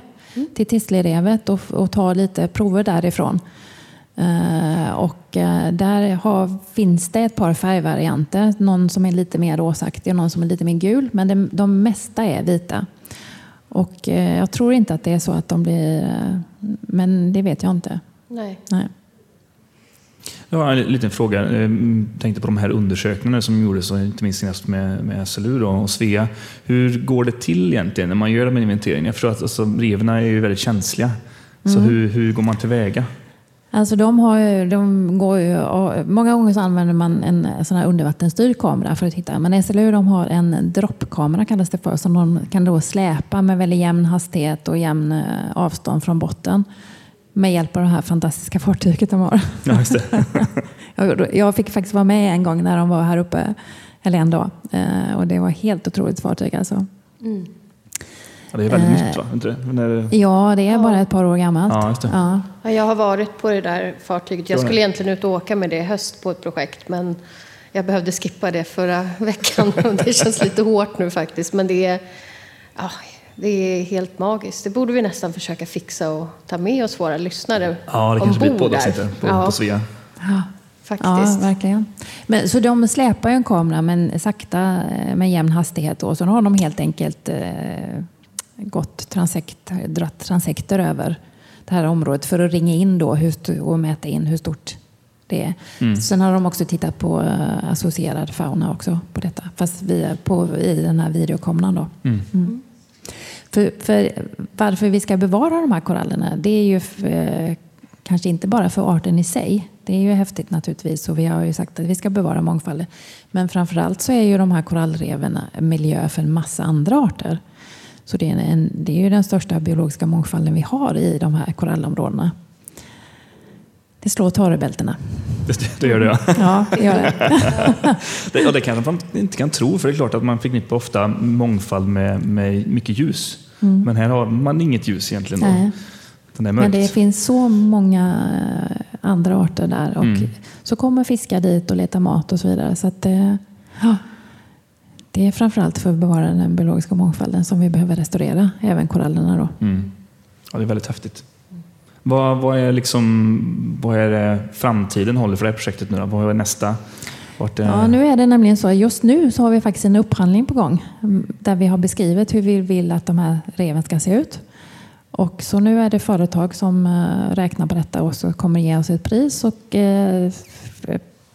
[0.54, 3.40] till Tislerevet och, och ta lite prover därifrån.
[4.16, 8.54] Eh, och eh, där har, finns det ett par färgvarianter.
[8.58, 11.08] Någon som är lite mer rosaktig och någon som är lite mer gul.
[11.12, 12.86] Men det, de mesta är vita.
[13.68, 16.02] Och eh, jag tror inte att det är så att de blir...
[16.02, 16.40] Eh,
[16.80, 18.00] men det vet jag inte.
[18.28, 18.58] Nej.
[18.70, 18.88] Nej.
[20.48, 21.52] Jag har en liten fråga.
[21.52, 21.70] Jag
[22.18, 25.90] tänkte på de här undersökningarna som gjordes, inte minst senast med, med SLU då, och
[25.90, 26.28] Svea.
[26.64, 29.08] Hur går det till egentligen när man gör de här inventeringarna?
[29.08, 31.10] Jag förstår att alltså, reven är ju väldigt känsliga.
[31.64, 33.04] Så hur, hur går man tillväga?
[33.70, 35.58] Alltså de har ju, de går ju,
[36.04, 39.38] många gånger så använder man en sån här undervattensstyrd kamera för att titta.
[39.38, 43.58] Men SLU de har en droppkamera kallas det för som de kan då släpa med
[43.58, 45.22] väldigt jämn hastighet och jämn eh,
[45.54, 46.64] avstånd från botten.
[47.38, 49.40] Med hjälp av det här fantastiska fartyget de har.
[49.64, 50.24] Ja, just det.
[51.36, 53.54] Jag- fick faktiskt vara med en gång när de var här uppe,
[54.02, 54.50] eller en dag.
[54.70, 56.86] Eh, Och det var helt otroligt fartyg alltså.
[58.50, 59.26] Ja, det är väldigt Eh, nytt va?
[59.32, 59.56] Inte det?
[59.66, 60.16] Men är det...
[60.16, 61.74] Ja, det är bara ett par år gammalt.
[61.74, 62.08] Ja, just det.
[62.12, 62.40] Ja.
[62.62, 64.50] Ja, jag har varit på det där fartyget.
[64.50, 67.16] Jag skulle egentligen ut och åka med det i höst på ett projekt, men
[67.72, 69.72] jag behövde skippa det förra veckan.
[70.04, 72.00] Det känns lite hårt nu faktiskt, men det är,
[72.76, 72.90] ja,
[73.40, 74.64] det är helt magiskt.
[74.64, 78.40] Det borde vi nästan försöka fixa och ta med oss våra lyssnare Ja, det kanske
[78.40, 79.80] blir ett poddavsnitt på, Ja, på Svea.
[80.82, 81.04] faktiskt.
[81.04, 81.86] Ja, verkligen.
[82.26, 86.02] Men, så de släpar ju en kamera men sakta eh, med jämn hastighet.
[86.02, 88.02] Och så har de helt enkelt eh,
[88.56, 91.16] gått transekt, dratt transekter över
[91.64, 94.76] det här området för att ringa in då hur, och mäta in hur stort
[95.26, 95.94] det är.
[96.00, 99.42] Sen har de också tittat på eh, associerad fauna också på detta.
[99.56, 101.86] Fast via, på, i den här videokameran då.
[102.02, 102.62] Mm.
[103.50, 107.56] För, för varför vi ska bevara de här korallerna, det är ju för,
[108.02, 109.70] kanske inte bara för arten i sig.
[109.84, 112.86] Det är ju häftigt naturligtvis och vi har ju sagt att vi ska bevara mångfalden.
[113.30, 117.38] Men framförallt så är ju de här korallreven miljö för en massa andra arter.
[118.04, 121.34] Så det är, en, det är ju den största biologiska mångfalden vi har i de
[121.34, 122.30] här korallområdena.
[124.00, 124.96] Det slår torrbältena.
[125.48, 126.18] Det, det gör det ja.
[126.38, 127.12] Ja, det gör det.
[128.32, 128.40] det.
[128.40, 131.08] Ja, det kanske man inte kan tro, för det är klart att man förknippar ofta
[131.08, 133.38] mångfald med, med mycket ljus.
[133.60, 135.42] Men här har man inget ljus egentligen.
[135.42, 135.60] Mm.
[135.60, 135.70] Nej.
[136.38, 138.28] Det är Men det finns så många
[138.70, 139.98] eh, andra arter där.
[139.98, 140.28] Och Mm.
[140.62, 142.76] Så kommer fiskar dit och letar mat och så vidare.
[142.76, 143.34] Så att, eh,
[143.82, 143.96] ja,
[145.10, 148.50] det är framförallt för att bevara den biologiska mångfalden som vi behöver restaurera.
[148.60, 149.66] Även korallerna då.
[149.66, 149.92] Mm.
[150.52, 151.24] Ja, det är väldigt häftigt.
[152.08, 156.06] Vad, vad, är liksom, vad är det framtiden håller för det här projektet nu då?
[156.06, 156.74] Vad är nästa?
[157.38, 157.64] Vart är...
[157.64, 158.72] Ja, nu är det nämligen så.
[158.72, 160.84] Just nu så har vi faktiskt en upphandling på gång.
[161.02, 164.40] Mm, där vi har beskrivit hur vi vill att de här reven ska se ut.
[165.10, 168.76] Och så nu är det företag som eh, räknar på detta och så kommer ge
[168.76, 169.44] oss ett pris.
[169.44, 170.32] Och eh,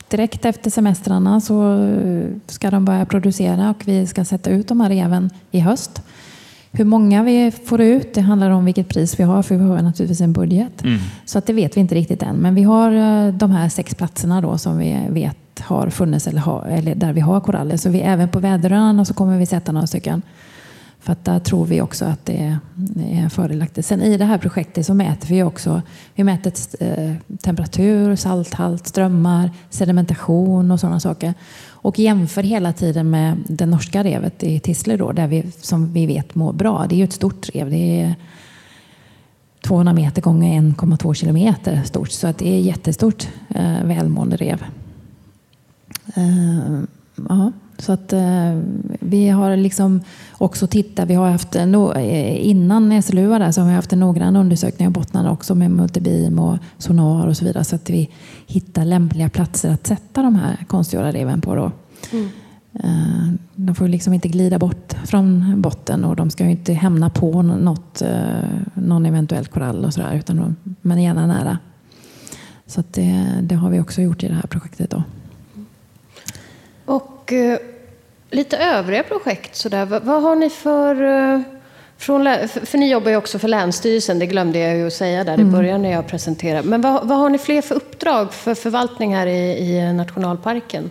[0.08, 4.82] direkt efter semestrarna så eh, ska de börja producera och vi ska sätta ut de
[4.82, 6.02] här reven i höst.
[6.76, 9.82] Hur många vi får ut, det handlar om vilket pris vi har, för vi har
[9.82, 10.84] naturligtvis en budget.
[10.84, 11.00] Mm.
[11.26, 12.36] Så att det vet vi inte riktigt än.
[12.36, 16.40] Men vi har eh, de här sex platserna då som vi vet har funnits eller,
[16.40, 17.78] har, eller där vi har koraller.
[17.78, 20.22] Så vi, även på väderöarna så kommer vi sätta några stycken.
[21.04, 22.58] För att där tror vi också att det
[23.12, 23.88] är fördelaktigt.
[23.88, 25.82] Sen i det här projektet så mäter vi också
[26.16, 31.34] vi mäter eh, temperatur, salthalt, strömmar, sedimentation och sådana saker.
[31.68, 36.06] Och jämför hela tiden med det norska revet i Tisle då, där vi, som vi
[36.06, 36.86] vet mår bra.
[36.90, 37.70] Det är ju ett stort rev.
[37.70, 38.16] Det är
[39.62, 42.12] 200 meter gånger 1,2 kilometer stort.
[42.12, 44.64] Så att det är jättestort eh, välmående rev.
[46.16, 46.80] Eh,
[47.30, 48.60] ja, så att eh,
[49.00, 50.02] vi har liksom
[50.44, 53.94] också tittat, vi har haft no, eh, innan SLU var där så har vi haft
[53.94, 57.90] en noggrann undersökning av bottnarna också med multibeam och sonar och så vidare så att
[57.90, 58.10] vi
[58.48, 61.56] hittar lämpliga platser att sätta de här konstgjorda reven på.
[61.56, 61.72] Då.
[62.80, 67.10] Eh, De får liksom inte glida bort från botten och de ska ju inte hämna
[67.10, 71.58] på något, eh, någon eventuell korall och sådär, utan de, men gärna nära.
[72.66, 74.90] Så det, det har vi också gjort i det här projektet.
[74.90, 75.04] Då.
[76.86, 77.58] Och eh,
[78.34, 79.86] lite övriga projekt sådär.
[79.86, 81.04] Vad, vad har ni för...
[81.04, 81.42] Eh,
[81.98, 85.40] från, för, ni jobbar ju också för Länsstyrelsen, det glömde jag ju att säga där
[85.40, 86.68] i början när jag presenterade.
[86.68, 90.90] Men vad, vad har ni fler för uppdrag för förvaltning här i, i nationalparken?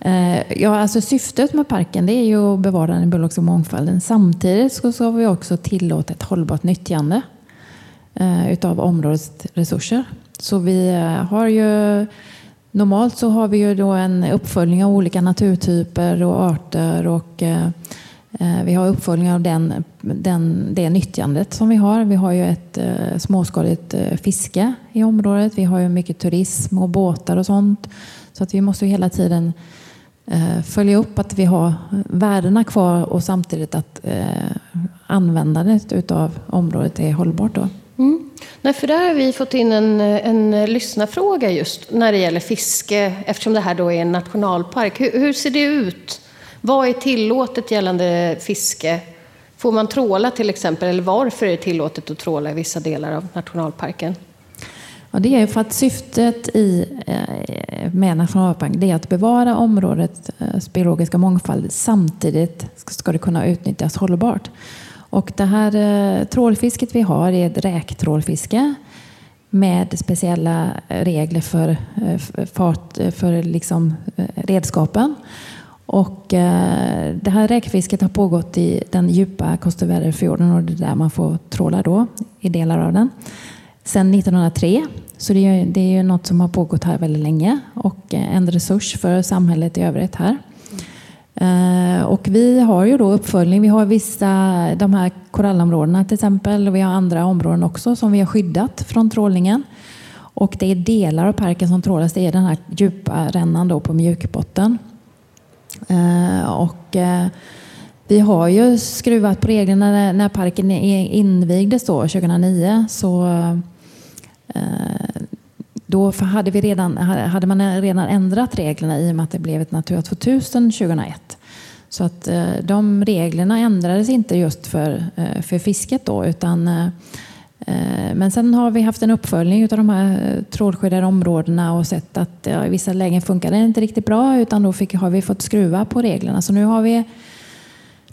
[0.00, 4.00] Eh, ja, alltså syftet med parken det är ju att bevara den biologiska mångfalden.
[4.00, 7.22] Samtidigt så ska vi också tillåta ett hållbart nyttjande
[8.14, 10.04] eh, utav områdets resurser.
[10.38, 10.90] Så vi
[11.30, 12.06] har ju
[12.76, 17.68] Normalt så har vi ju då en uppföljning av olika naturtyper och arter och eh,
[18.32, 22.04] eh, vi har uppföljning av den, den, det nyttjandet som vi har.
[22.04, 25.52] Vi har ju ett eh, småskaligt fiske i området.
[25.58, 27.88] Vi har ju mycket turism och båtar och sånt.
[28.32, 29.52] Så att vi måste hela tiden
[30.64, 31.74] följa upp att vi har
[32.10, 34.00] värdena kvar och samtidigt att
[35.06, 37.54] användandet av området är hållbart.
[37.54, 37.68] Då.
[37.98, 38.30] Mm.
[38.62, 43.14] Nej, för där har vi fått in en, en lyssnarfråga just när det gäller fiske
[43.26, 45.00] eftersom det här då är en nationalpark.
[45.00, 46.20] Hur, hur ser det ut?
[46.60, 49.00] Vad är tillåtet gällande fiske?
[49.56, 53.12] Får man tråla till exempel eller varför är det tillåtet att tråla i vissa delar
[53.12, 54.14] av nationalparken?
[55.10, 60.72] Ja, det är för att syftet i, eh, med nationalparken är att bevara områdets eh,
[60.72, 61.72] biologiska mångfald.
[61.72, 64.50] Samtidigt ska det kunna utnyttjas hållbart.
[65.14, 68.74] Och det här eh, trålfisket vi har är ett räktrålfiske
[69.50, 75.14] med speciella regler för, eh, fart, eh, för liksom eh, redskapen.
[75.86, 81.10] Och det här räkfisket har pågått i den djupa Kostervärderfjorden och det är där man
[81.10, 82.06] får tråla då,
[82.40, 83.10] i delar av den
[83.84, 84.86] sedan 1903.
[85.16, 88.50] Så det är, det är ju något som har pågått här väldigt länge och en
[88.50, 90.38] resurs för samhället i övrigt här.
[91.34, 93.62] Eh, och vi har ju då uppföljning.
[93.62, 94.26] Vi har vissa,
[94.76, 98.84] de här korallområdena till exempel, och vi har andra områden också som vi har skyddat
[98.88, 99.62] från trålningen.
[100.16, 102.12] Och det är delar av parken som trålas.
[102.12, 104.78] Det är den här djupa rännan då på mjukbotten.
[105.88, 107.26] Eh, och eh,
[108.08, 112.86] vi har ju skruvat på reglerna när parken invigdes då 2009.
[112.88, 113.26] Så
[115.86, 119.62] då hade, vi redan, hade man redan ändrat reglerna i och med att det blev
[119.62, 121.38] ett Natura 2000 2001.
[121.88, 126.86] Så att eh, de reglerna ändrades inte just för, eh, för fisket då utan eh,
[128.14, 132.38] men sen har vi haft en uppföljning av de här trålskyddade områdena och sett att
[132.42, 135.42] ja, i vissa lägen funkar det inte riktigt bra utan då fick, har vi fått
[135.42, 136.42] skruva på reglerna.
[136.42, 137.04] Så nu har vi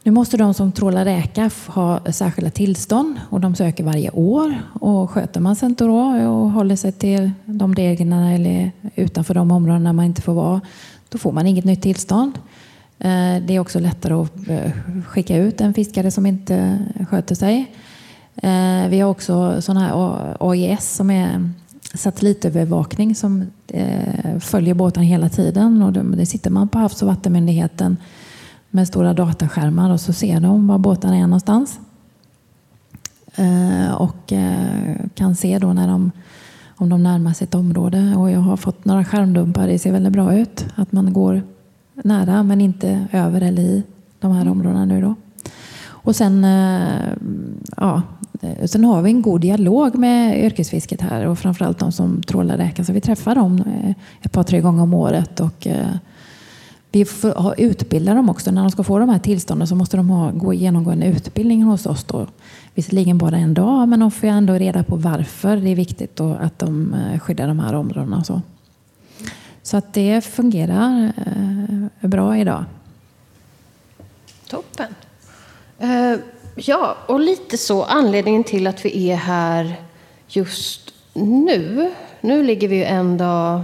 [0.04, 4.62] nu måste de som trålar räka ha särskilda tillstånd och de söker varje år.
[4.74, 9.52] Och sköter man sig inte då och håller sig till de reglerna eller utanför de
[9.52, 10.62] områdena man inte får vara,
[11.10, 12.34] då får man inget nytt tillstånd.
[13.00, 14.72] Eh, det är också lättare att eh,
[15.08, 17.72] skicka ut en fiskare som inte sköter sig.
[18.36, 21.50] Eh, vi har också sådana här AIS som är
[21.94, 23.46] satellitövervakning som
[24.40, 25.82] följer båten hela tiden.
[25.84, 27.98] Och det sitter man på Havs och vattenmyndigheten
[28.72, 31.80] med stora dataskärmar och så ser de var båtarna är någonstans.
[33.36, 36.12] Eh, och eh, kan se då när de,
[36.76, 38.16] om de närmar sig ett område.
[38.18, 40.66] Och jag har fått några skärmdumpar, det ser väldigt bra ut.
[40.76, 41.44] Att man går
[41.94, 43.84] nära men inte över eller i
[44.20, 45.16] de här områdena nu då.
[45.84, 47.14] Och sen, eh,
[47.78, 48.02] ja,
[48.42, 52.58] eh, sen har vi en god dialog med yrkesfisket här och framförallt de som trålar
[52.58, 52.84] räka.
[52.84, 55.88] Så vi träffar dem eh, ett par, tre gånger om året och eh,
[56.92, 58.52] vi får utbilda dem också.
[58.52, 61.64] När de ska få de här tillstånden så måste de ha, gå genomgå en utbildning
[61.64, 62.04] hos oss.
[62.04, 62.28] Då.
[62.74, 66.34] Visserligen bara en dag, men de får ändå reda på varför det är viktigt då
[66.42, 68.18] att de eh, skyddar de här områdena.
[68.18, 68.42] Och så.
[69.64, 72.66] så att det fungerar eh, bra idag.
[74.50, 74.96] Toppen.
[75.80, 76.16] Eh,
[76.56, 79.76] ja, och lite så anledningen till att vi är här
[80.28, 81.92] just nu.
[82.22, 83.62] Nu ligger vi ju en dag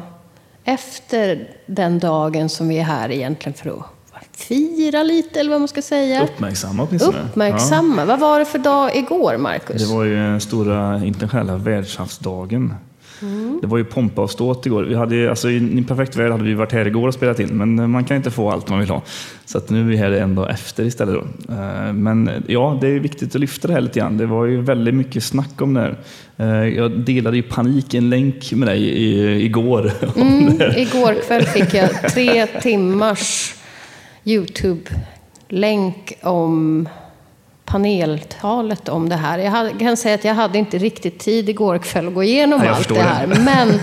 [0.67, 5.67] efter den dagen som vi är här egentligen för att fira lite, eller vad man
[5.67, 6.23] ska säga.
[6.23, 7.21] Uppmärksamma åtminstone.
[7.21, 8.01] Uppmärksamma.
[8.01, 8.05] Ja.
[8.05, 9.81] Vad var det för dag igår, Marcus?
[9.81, 12.73] Det var ju den stora internationella världshavsdagen.
[13.21, 13.59] Mm.
[13.61, 14.83] Det var ju pompa och ståt igår.
[14.83, 17.57] Vi hade, alltså, I en perfekt värld hade vi varit här igår och spelat in,
[17.57, 19.01] men man kan inte få allt man vill ha.
[19.45, 21.15] Så nu är vi här en dag efter istället.
[21.15, 21.53] Då.
[21.53, 24.17] Eh, men ja, det är viktigt att lyfta det här lite grann.
[24.17, 25.97] Det var ju väldigt mycket snack om det här.
[26.37, 29.91] Eh, jag delade ju panik en länk med dig igår.
[30.17, 33.55] Mm, igår kväll fick jag tre timmars
[34.25, 36.87] YouTube-länk om
[37.67, 39.39] paneltalet om det här.
[39.39, 42.71] Jag kan säga att jag hade inte riktigt tid igår kväll att gå igenom ja,
[42.71, 43.27] allt det här.
[43.27, 43.39] Det.
[43.39, 43.79] Men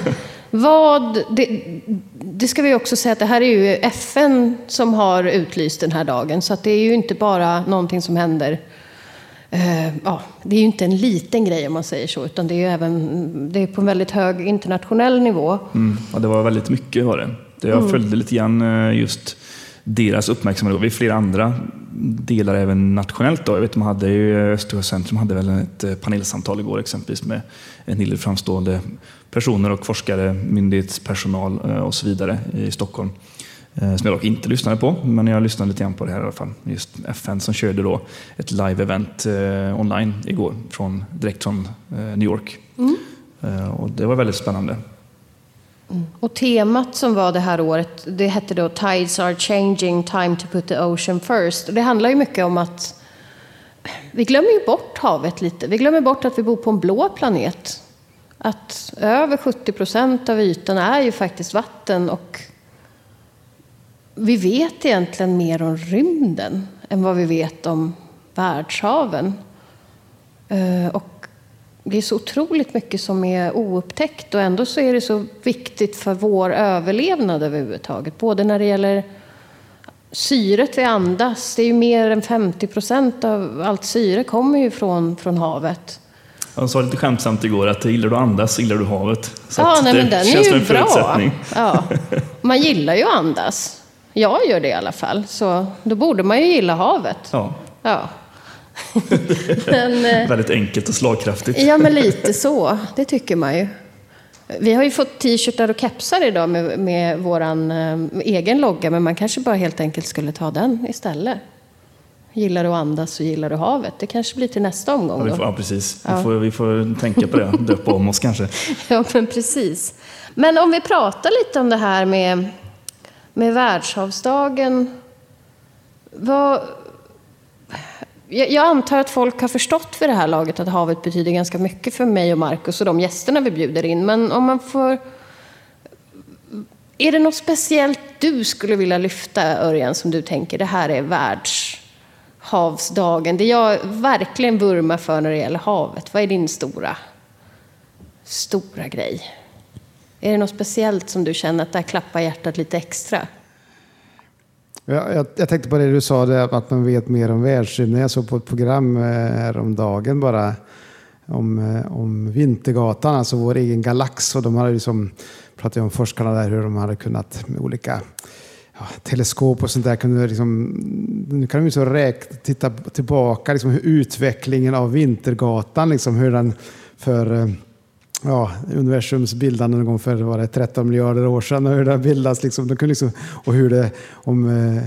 [0.51, 1.61] vad, det,
[2.21, 5.93] det, ska vi också säga att det här är ju FN som har utlyst den
[5.93, 6.43] här dagen.
[6.43, 8.61] Så det är ju inte bara någonting som händer
[9.55, 12.65] Uh, ja, det är ju inte en liten grej om man säger så, utan det
[12.65, 15.59] är, även, det är på en väldigt hög internationell nivå.
[15.75, 17.31] Mm, ja, det var väldigt mycket var det.
[17.69, 17.91] Jag mm.
[17.91, 19.37] följde lite grann eh, just
[19.85, 20.81] deras uppmärksamhet.
[20.81, 21.55] Vi flera andra
[22.19, 23.47] delar även nationellt.
[23.47, 23.53] Då.
[23.53, 27.41] Jag vet, de hade ju, Östersjöcentrum hade väl ett eh, panelsamtal igår exempelvis med
[27.85, 28.81] en del framstående
[29.31, 33.11] personer och forskare, myndighetspersonal och så vidare i Stockholm.
[33.75, 36.19] Eh, som jag dock inte lyssnade på, men jag lyssnade lite grann på det här
[36.19, 36.51] i alla fall.
[36.65, 38.01] Just FN som körde då
[38.37, 42.59] ett live-event eh, online igår, från, direkt från eh, New York.
[42.79, 42.97] Mm.
[43.41, 44.77] Eh, och det var väldigt spännande.
[45.91, 46.07] Mm.
[46.21, 50.47] Och temat som var det här året, det hette då Tides are changing, time to
[50.47, 51.69] put the ocean first.
[51.69, 53.01] Och det handlar ju mycket om att
[54.11, 55.67] vi glömmer ju bort havet lite.
[55.67, 57.83] Vi glömmer bort att vi bor på en blå planet.
[58.39, 62.41] Att över 70 procent av ytan är ju faktiskt vatten och
[64.15, 67.95] vi vet egentligen mer om rymden än vad vi vet om
[68.35, 69.33] världshaven.
[70.49, 71.14] Eh, och
[71.85, 75.97] det är så otroligt mycket som är oupptäckt och ändå så är det så viktigt
[75.97, 78.19] för vår överlevnad överhuvudtaget.
[78.19, 79.03] Både när det gäller
[80.13, 81.55] syret vi andas.
[81.55, 86.01] Det är ju mer än 50 procent av allt syre kommer ju från, från havet.
[86.55, 89.41] Jag sa lite skämtsamt igår att gillar du andas gillar du havet.
[89.49, 91.21] Så ja, nej, men den är ju bra.
[91.55, 91.85] Ja.
[92.41, 93.81] Man gillar ju att andas.
[94.13, 97.19] Jag gör det i alla fall, så då borde man ju gilla havet.
[97.31, 97.55] Ja.
[97.83, 98.09] ja.
[99.67, 101.59] Men, eh, Väldigt enkelt och slagkraftigt.
[101.63, 102.79] ja, men lite så.
[102.97, 103.67] Det tycker man ju.
[104.61, 109.03] Vi har ju fått t-shirtar och kepsar idag med, med vår eh, egen logga, men
[109.03, 111.39] man kanske bara helt enkelt skulle ta den istället.
[112.33, 113.93] Gillar du att andas och gillar du havet?
[113.99, 115.29] Det kanske blir till nästa omgång.
[115.29, 116.05] Ja, får, ja precis.
[116.05, 116.17] Ja.
[116.17, 118.49] Vi, får, vi får tänka på det, döpa om oss kanske.
[118.89, 119.95] ja, men precis.
[120.35, 122.49] Men om vi pratar lite om det här med
[123.35, 125.01] med världshavsdagen.
[126.11, 126.61] Vad,
[128.35, 131.95] jag antar att folk har förstått för det här laget att havet betyder ganska mycket
[131.95, 134.07] för mig och Markus och de gästerna vi bjuder in.
[134.07, 134.99] Men om man får...
[136.99, 141.03] Är det något speciellt du skulle vilja lyfta, Örjan, som du tänker det här är
[141.03, 143.37] världshavsdagen?
[143.37, 146.15] Det jag verkligen vurmar för när det gäller havet.
[146.15, 146.97] Vad är din stora,
[148.25, 149.23] stora grej?
[150.21, 153.27] Är det något speciellt som du känner att där klappar hjärtat lite extra?
[154.87, 158.01] Jag, jag, jag, tänkte på det du sa, det, att man vet mer om världsrymden.
[158.01, 160.55] Jag såg på ett program eh, häromdagen bara
[161.27, 164.37] om, eh, om Vintergatan, alltså vår egen galax.
[164.37, 165.11] Och de hade liksom,
[165.57, 168.01] pratade om forskarna där hur de hade kunnat med olika
[168.79, 170.65] ja, teleskop och sånt där kunde liksom,
[171.29, 176.55] nu kan de så räkna, titta tillbaka liksom hur utvecklingen av Vintergatan, liksom hur den
[176.97, 177.49] för eh,
[178.25, 181.91] ja, universums bildande någon gång för var det 13 miljarder år sedan och hur det
[181.91, 182.43] har bildats.
[182.43, 183.11] Liksom, de liksom,
[183.45, 184.83] och hur det om eh,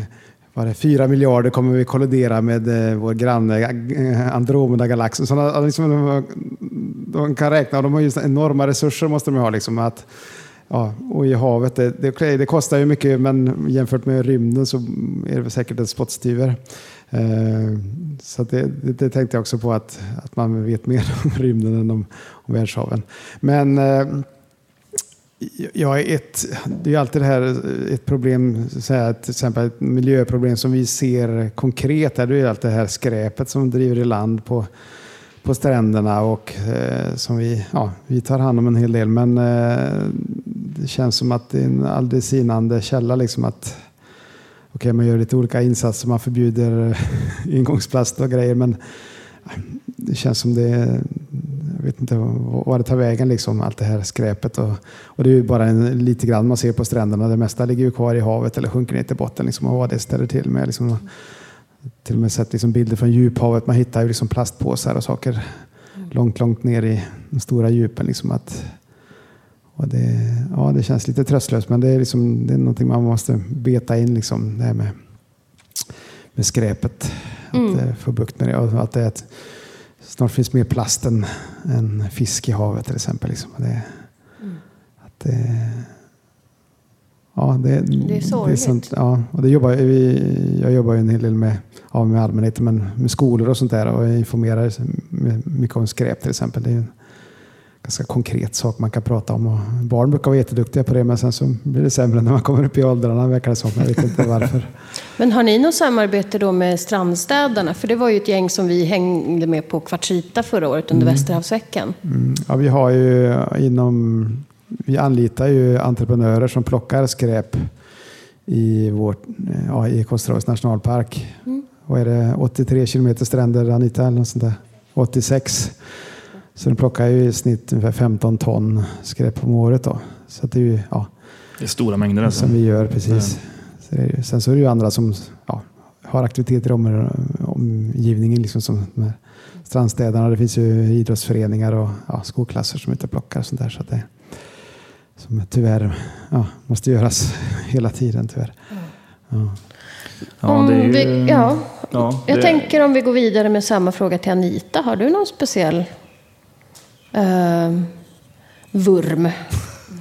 [0.54, 5.24] var det, 4 miljarder kommer vi kollidera med eh, vår granne eh, Andromeda-galaxen.
[5.66, 6.24] Liksom, de,
[7.12, 9.50] de, kan räkna, och de har just enorma resurser måste de ha.
[9.50, 10.06] Liksom, att,
[10.68, 14.78] ja, och i havet, det, det, det, kostar ju mycket men jämfört med rymden så
[15.30, 16.56] är det säkert en spottstyver.
[17.10, 17.80] Eh,
[18.22, 21.80] så det, det, det, tänkte jag också på att, att man vet mer om rymden
[21.80, 23.04] än om, om världshaven.
[23.40, 24.08] Men eh,
[25.74, 26.46] ja, ett,
[26.84, 27.58] det är alltid det här
[27.94, 32.16] ett problem, så här, till exempel ett miljöproblem som vi ser konkret.
[32.16, 34.66] det är allt det här skräpet som driver i land på,
[35.44, 39.08] på stränderna och eh, som vi, ja, vi tar hand om en hel del.
[39.08, 40.04] Men eh,
[40.80, 43.16] det känns som att det är en aldrig sinande källa.
[43.16, 43.78] Liksom att
[44.78, 46.98] okay, man gör lite olika insatser, man förbjuder
[47.46, 48.76] ingångsplast och grejer, men
[49.86, 51.02] det känns som det
[51.78, 52.16] jag vet inte
[52.66, 54.58] vad det tar vägen, liksom, allt det här skräpet.
[54.58, 54.72] Och,
[55.04, 57.28] och det är ju bara en, lite grann man ser på stränderna.
[57.28, 59.46] Det mesta ligger ju kvar i havet eller sjunker ner till botten.
[59.46, 60.66] Liksom, och vad det ställer till med.
[60.66, 60.98] Liksom,
[62.04, 63.68] till och med sett liksom, bilder från djuphavet.
[63.68, 65.46] Man hittar ju liksom plastpåsar och saker
[65.96, 66.10] mm.
[66.12, 68.06] långt, långt ner i de stora djupen.
[68.06, 68.66] Liksom, att,
[69.78, 73.04] och det, ja, det känns lite tröstlöst, men det är, liksom, det är någonting man
[73.04, 74.90] måste beta in, liksom, det här med,
[76.34, 77.12] med skräpet.
[77.54, 77.74] Mm.
[77.74, 78.58] Att eh, få bukt med det.
[78.58, 79.26] Och att det är ett,
[80.02, 81.26] snart finns mer plast än,
[81.66, 83.30] än fisk i havet till exempel.
[83.30, 83.52] Liksom.
[83.58, 83.82] Det,
[84.42, 84.56] mm.
[85.06, 85.70] att det,
[87.34, 88.48] ja, det, det är sorgligt.
[88.48, 91.58] Det är sånt, ja, och det jobbar, vi, jag jobbar ju en hel del med,
[91.94, 94.74] ja, med allmänheten, men med skolor och sånt där och informerar
[95.50, 96.64] mycket om skräp till exempel.
[96.64, 96.84] Det är
[97.88, 99.48] ganska konkret sak man kan prata om.
[99.48, 102.42] Och barn brukar vara jätteduktiga på det, men sen så blir det sämre när man
[102.42, 103.72] kommer upp i åldrarna, verkar det som.
[103.78, 104.68] Jag vet inte varför.
[105.18, 107.74] men har ni något samarbete då med Strandstädarna?
[107.74, 111.06] För det var ju ett gäng som vi hängde med på Kvartsita förra året under
[111.06, 111.14] mm.
[111.14, 111.94] Västerhavsveckan.
[112.02, 112.36] Mm.
[112.48, 114.28] Ja, vi har ju inom...
[114.68, 117.58] Vi anlitar ju entreprenörer som plockar skräp
[118.46, 119.24] i, vårt,
[119.68, 121.28] ja, i Kosterhavets nationalpark.
[121.46, 121.66] Mm.
[121.86, 124.02] Och är det 83 kilometer stränder, Anita?
[124.02, 124.54] Eller något sånt där?
[124.94, 125.72] 86.
[126.58, 129.84] Så den plockar ju i snitt ungefär 15 ton skräp om året.
[129.84, 130.00] Då.
[130.28, 131.06] Så det är ju, ja,
[131.60, 132.40] det är stora mängder alltså.
[132.40, 133.40] Som vi gör, precis.
[133.80, 135.14] Så det sen så är det ju andra som
[135.48, 135.62] ja,
[136.04, 136.74] har aktiviteter i
[137.44, 139.12] omgivningen, liksom som de
[139.64, 140.30] strandstädarna.
[140.30, 143.70] Det finns ju idrottsföreningar och ja, skolklasser som inte plockar sånt där.
[143.70, 144.04] Så det,
[145.18, 145.98] som tyvärr
[146.30, 147.34] ja, måste göras
[147.68, 148.54] hela tiden tyvärr.
[149.32, 149.50] Mm.
[150.40, 151.58] Ja, Om det är ju, vi, ja,
[151.92, 154.82] ja, jag det- tänker om vi går vidare med samma fråga till Anita.
[154.82, 155.84] Har du någon speciell
[157.18, 157.82] eh,
[158.72, 159.30] vurm?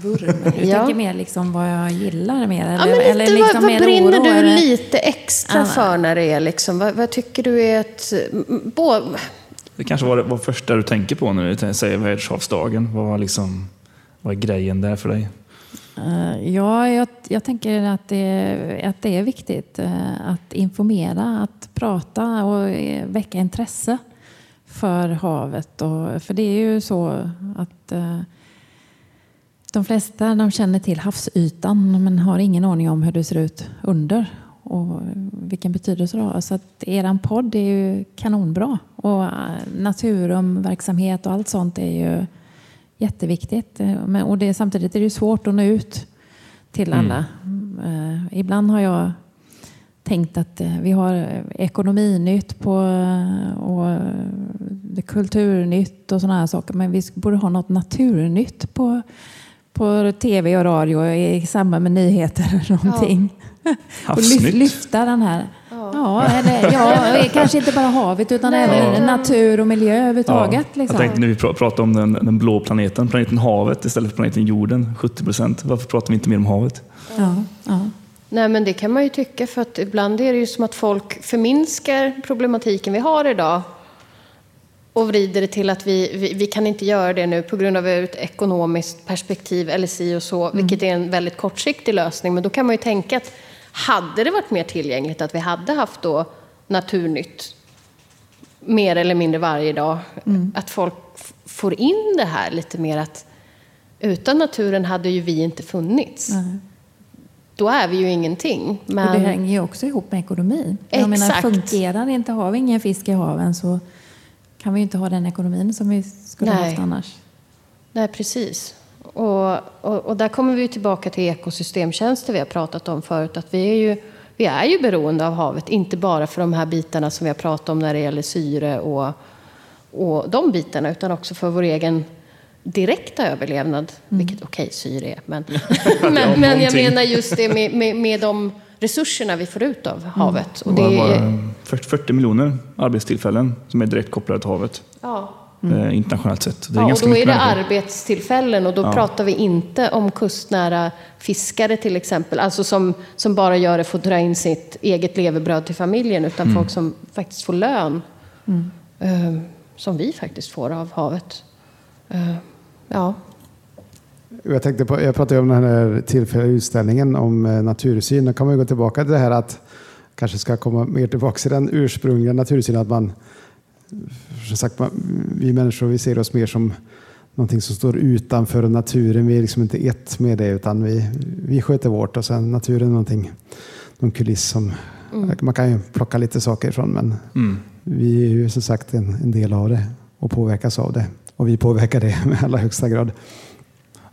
[0.03, 0.53] Vurm.
[0.59, 0.79] Du Ja.
[0.79, 2.67] tänker mer liksom vad jag gillar mer?
[2.67, 4.57] Eller, Ja, men lite, eller vad, liksom vad mer brinner du eller?
[4.57, 5.65] lite extra Ja.
[5.65, 8.13] för när det är liksom, vad, vad tycker du är ett...
[8.75, 8.93] Bo,
[9.77, 12.95] Det kanske var det var första du tänker på när du säger världshavsdagen.
[12.95, 13.69] Vad, var liksom,
[14.21, 15.29] vad är grejen där för dig?
[15.97, 21.69] Eh, Ja, jag, jag tänker att det, att det är viktigt eh, att informera, att
[21.75, 23.99] prata och eh, väcka intresse
[24.77, 25.83] för havet.
[25.83, 28.21] Och, för det är ju så att eh,
[29.73, 33.71] de flesta de känner till havsytan men har ingen aning om hur det ser ut
[33.83, 34.27] under
[34.63, 35.01] och
[35.33, 36.41] vilken betydelse det har.
[36.41, 38.79] Så att eran podd är ju kanonbra.
[38.97, 39.31] Och eh,
[39.79, 42.27] naturumverksamhet och allt sånt är ju
[42.99, 43.79] jätteviktigt.
[44.07, 46.07] Men, och det, samtidigt är det svårt att nå ut
[46.71, 47.25] till alla.
[47.85, 49.13] Eh, ibland har jag
[50.07, 54.01] tänkt att eh, vi har eh, ekonominytt på, eh, och
[55.07, 56.75] kulturnytt och sådana här saker.
[56.75, 59.03] Men vi borde ha något naturnytt på,
[59.73, 63.33] på tv och radio i samband med nyheter eller någonting.
[64.09, 64.55] och lyf, Havsnytt.
[64.55, 65.47] lyfta den här.
[65.71, 70.67] Ja, eller, ja, kanske inte bara havet utan Nej, även utan- natur och miljö överhuvudtaget.
[70.73, 70.99] Jag liksom.
[70.99, 74.47] tänkte när vi pra- pratar om den, den blå planeten, planeten havet istället för planeten
[74.47, 75.65] jorden, 70 procent.
[75.65, 76.83] Varför pratar vi inte mer om havet?
[77.19, 77.35] Ja,
[77.65, 77.81] ja.
[78.29, 80.75] Nej men det kan man ju tycka för att ibland är det ju som att
[80.75, 83.63] folk förminskar problematiken vi har idag
[84.93, 87.77] och vrider det till att vi, vi, vi kan inte göra det nu på grund
[87.77, 92.35] av ett ekonomiskt perspektiv eller si och så, vilket är en väldigt kortsiktig lösning.
[92.35, 93.33] Men då kan man ju tänka att
[93.73, 96.25] hade det varit mer tillgängligt att vi hade haft då
[96.67, 97.55] Naturnytt
[98.61, 99.99] mer eller mindre varje dag,
[100.55, 100.95] att folk
[101.47, 103.27] får in det här lite mer att
[104.01, 106.31] utan naturen hade ju vi inte funnits.
[106.31, 106.59] Nej.
[107.57, 108.69] Då är vi ju ingenting.
[108.71, 110.79] Och det Men hänger ju också ihop med ekonomin.
[110.89, 111.41] Jag menar, Exakt.
[111.41, 113.81] fungerar inte, har vi ingen fisk i haven så
[114.59, 116.69] kan vi ju inte ha den ekonomin som vi skulle Nej.
[116.69, 117.15] haft annars.
[117.93, 118.75] Nej, precis.
[119.03, 123.37] Och, och, och där kommer vi tillbaka till ekosystemtjänster vi har pratat om förut.
[123.37, 124.03] Att vi är, ju,
[124.37, 127.35] vi är ju beroende av havet, inte bara för de här bitarna som vi har
[127.35, 129.13] pratat om när det gäller syre och,
[129.91, 132.05] och de bitarna, utan också för vår egen
[132.67, 133.93] direkta överlevnad.
[134.09, 135.45] Vilket, okej, syre är, men,
[136.03, 140.05] men, men jag menar just det med, med, med de resurserna vi får ut av
[140.05, 140.61] havet.
[140.61, 144.83] Och Det är, 40 40 miljoner arbetstillfällen som är direkt kopplade till havet.
[145.01, 145.35] ja.
[145.63, 146.73] eh, Internationellt sett.
[146.75, 147.61] Det är Ja, och då är det människor.
[147.61, 153.57] arbetstillfällen och då pratar vi inte om kustnära fiskare till exempel, alltså som, som bara
[153.57, 157.43] gör det för att dra in sitt eget levebröd till familjen, utan folk som faktiskt
[157.43, 158.03] får lön.
[158.99, 159.39] Eh,
[159.77, 161.43] som vi faktiskt får av havet.
[162.09, 162.35] Eh,
[162.89, 163.15] ja.
[164.43, 168.25] Jag, tänkte på, jag pratade om den här tillfälliga utställningen om eh, natursyn.
[168.25, 169.61] Då kan man gå tillbaka till det här att
[170.15, 172.81] kanske ska komma mer tillbaka till den ursprungliga natursynen.
[172.81, 173.13] Att man,
[174.49, 174.91] som sagt, man,
[175.41, 176.73] vi människor vi ser oss mer som
[177.35, 179.27] någonting som står utanför naturen.
[179.27, 181.11] Vi är liksom inte ett med det utan vi,
[181.47, 183.33] vi sköter vårt och sen naturen är någonting,
[183.99, 184.73] någon kuliss som
[185.41, 187.57] man kan ju plocka lite saker ifrån men Mm.
[187.83, 189.87] vi är ju som sagt en, en del av det
[190.19, 191.07] och påverkas av det.
[191.37, 193.13] Och vi påverkar det med allra högsta grad.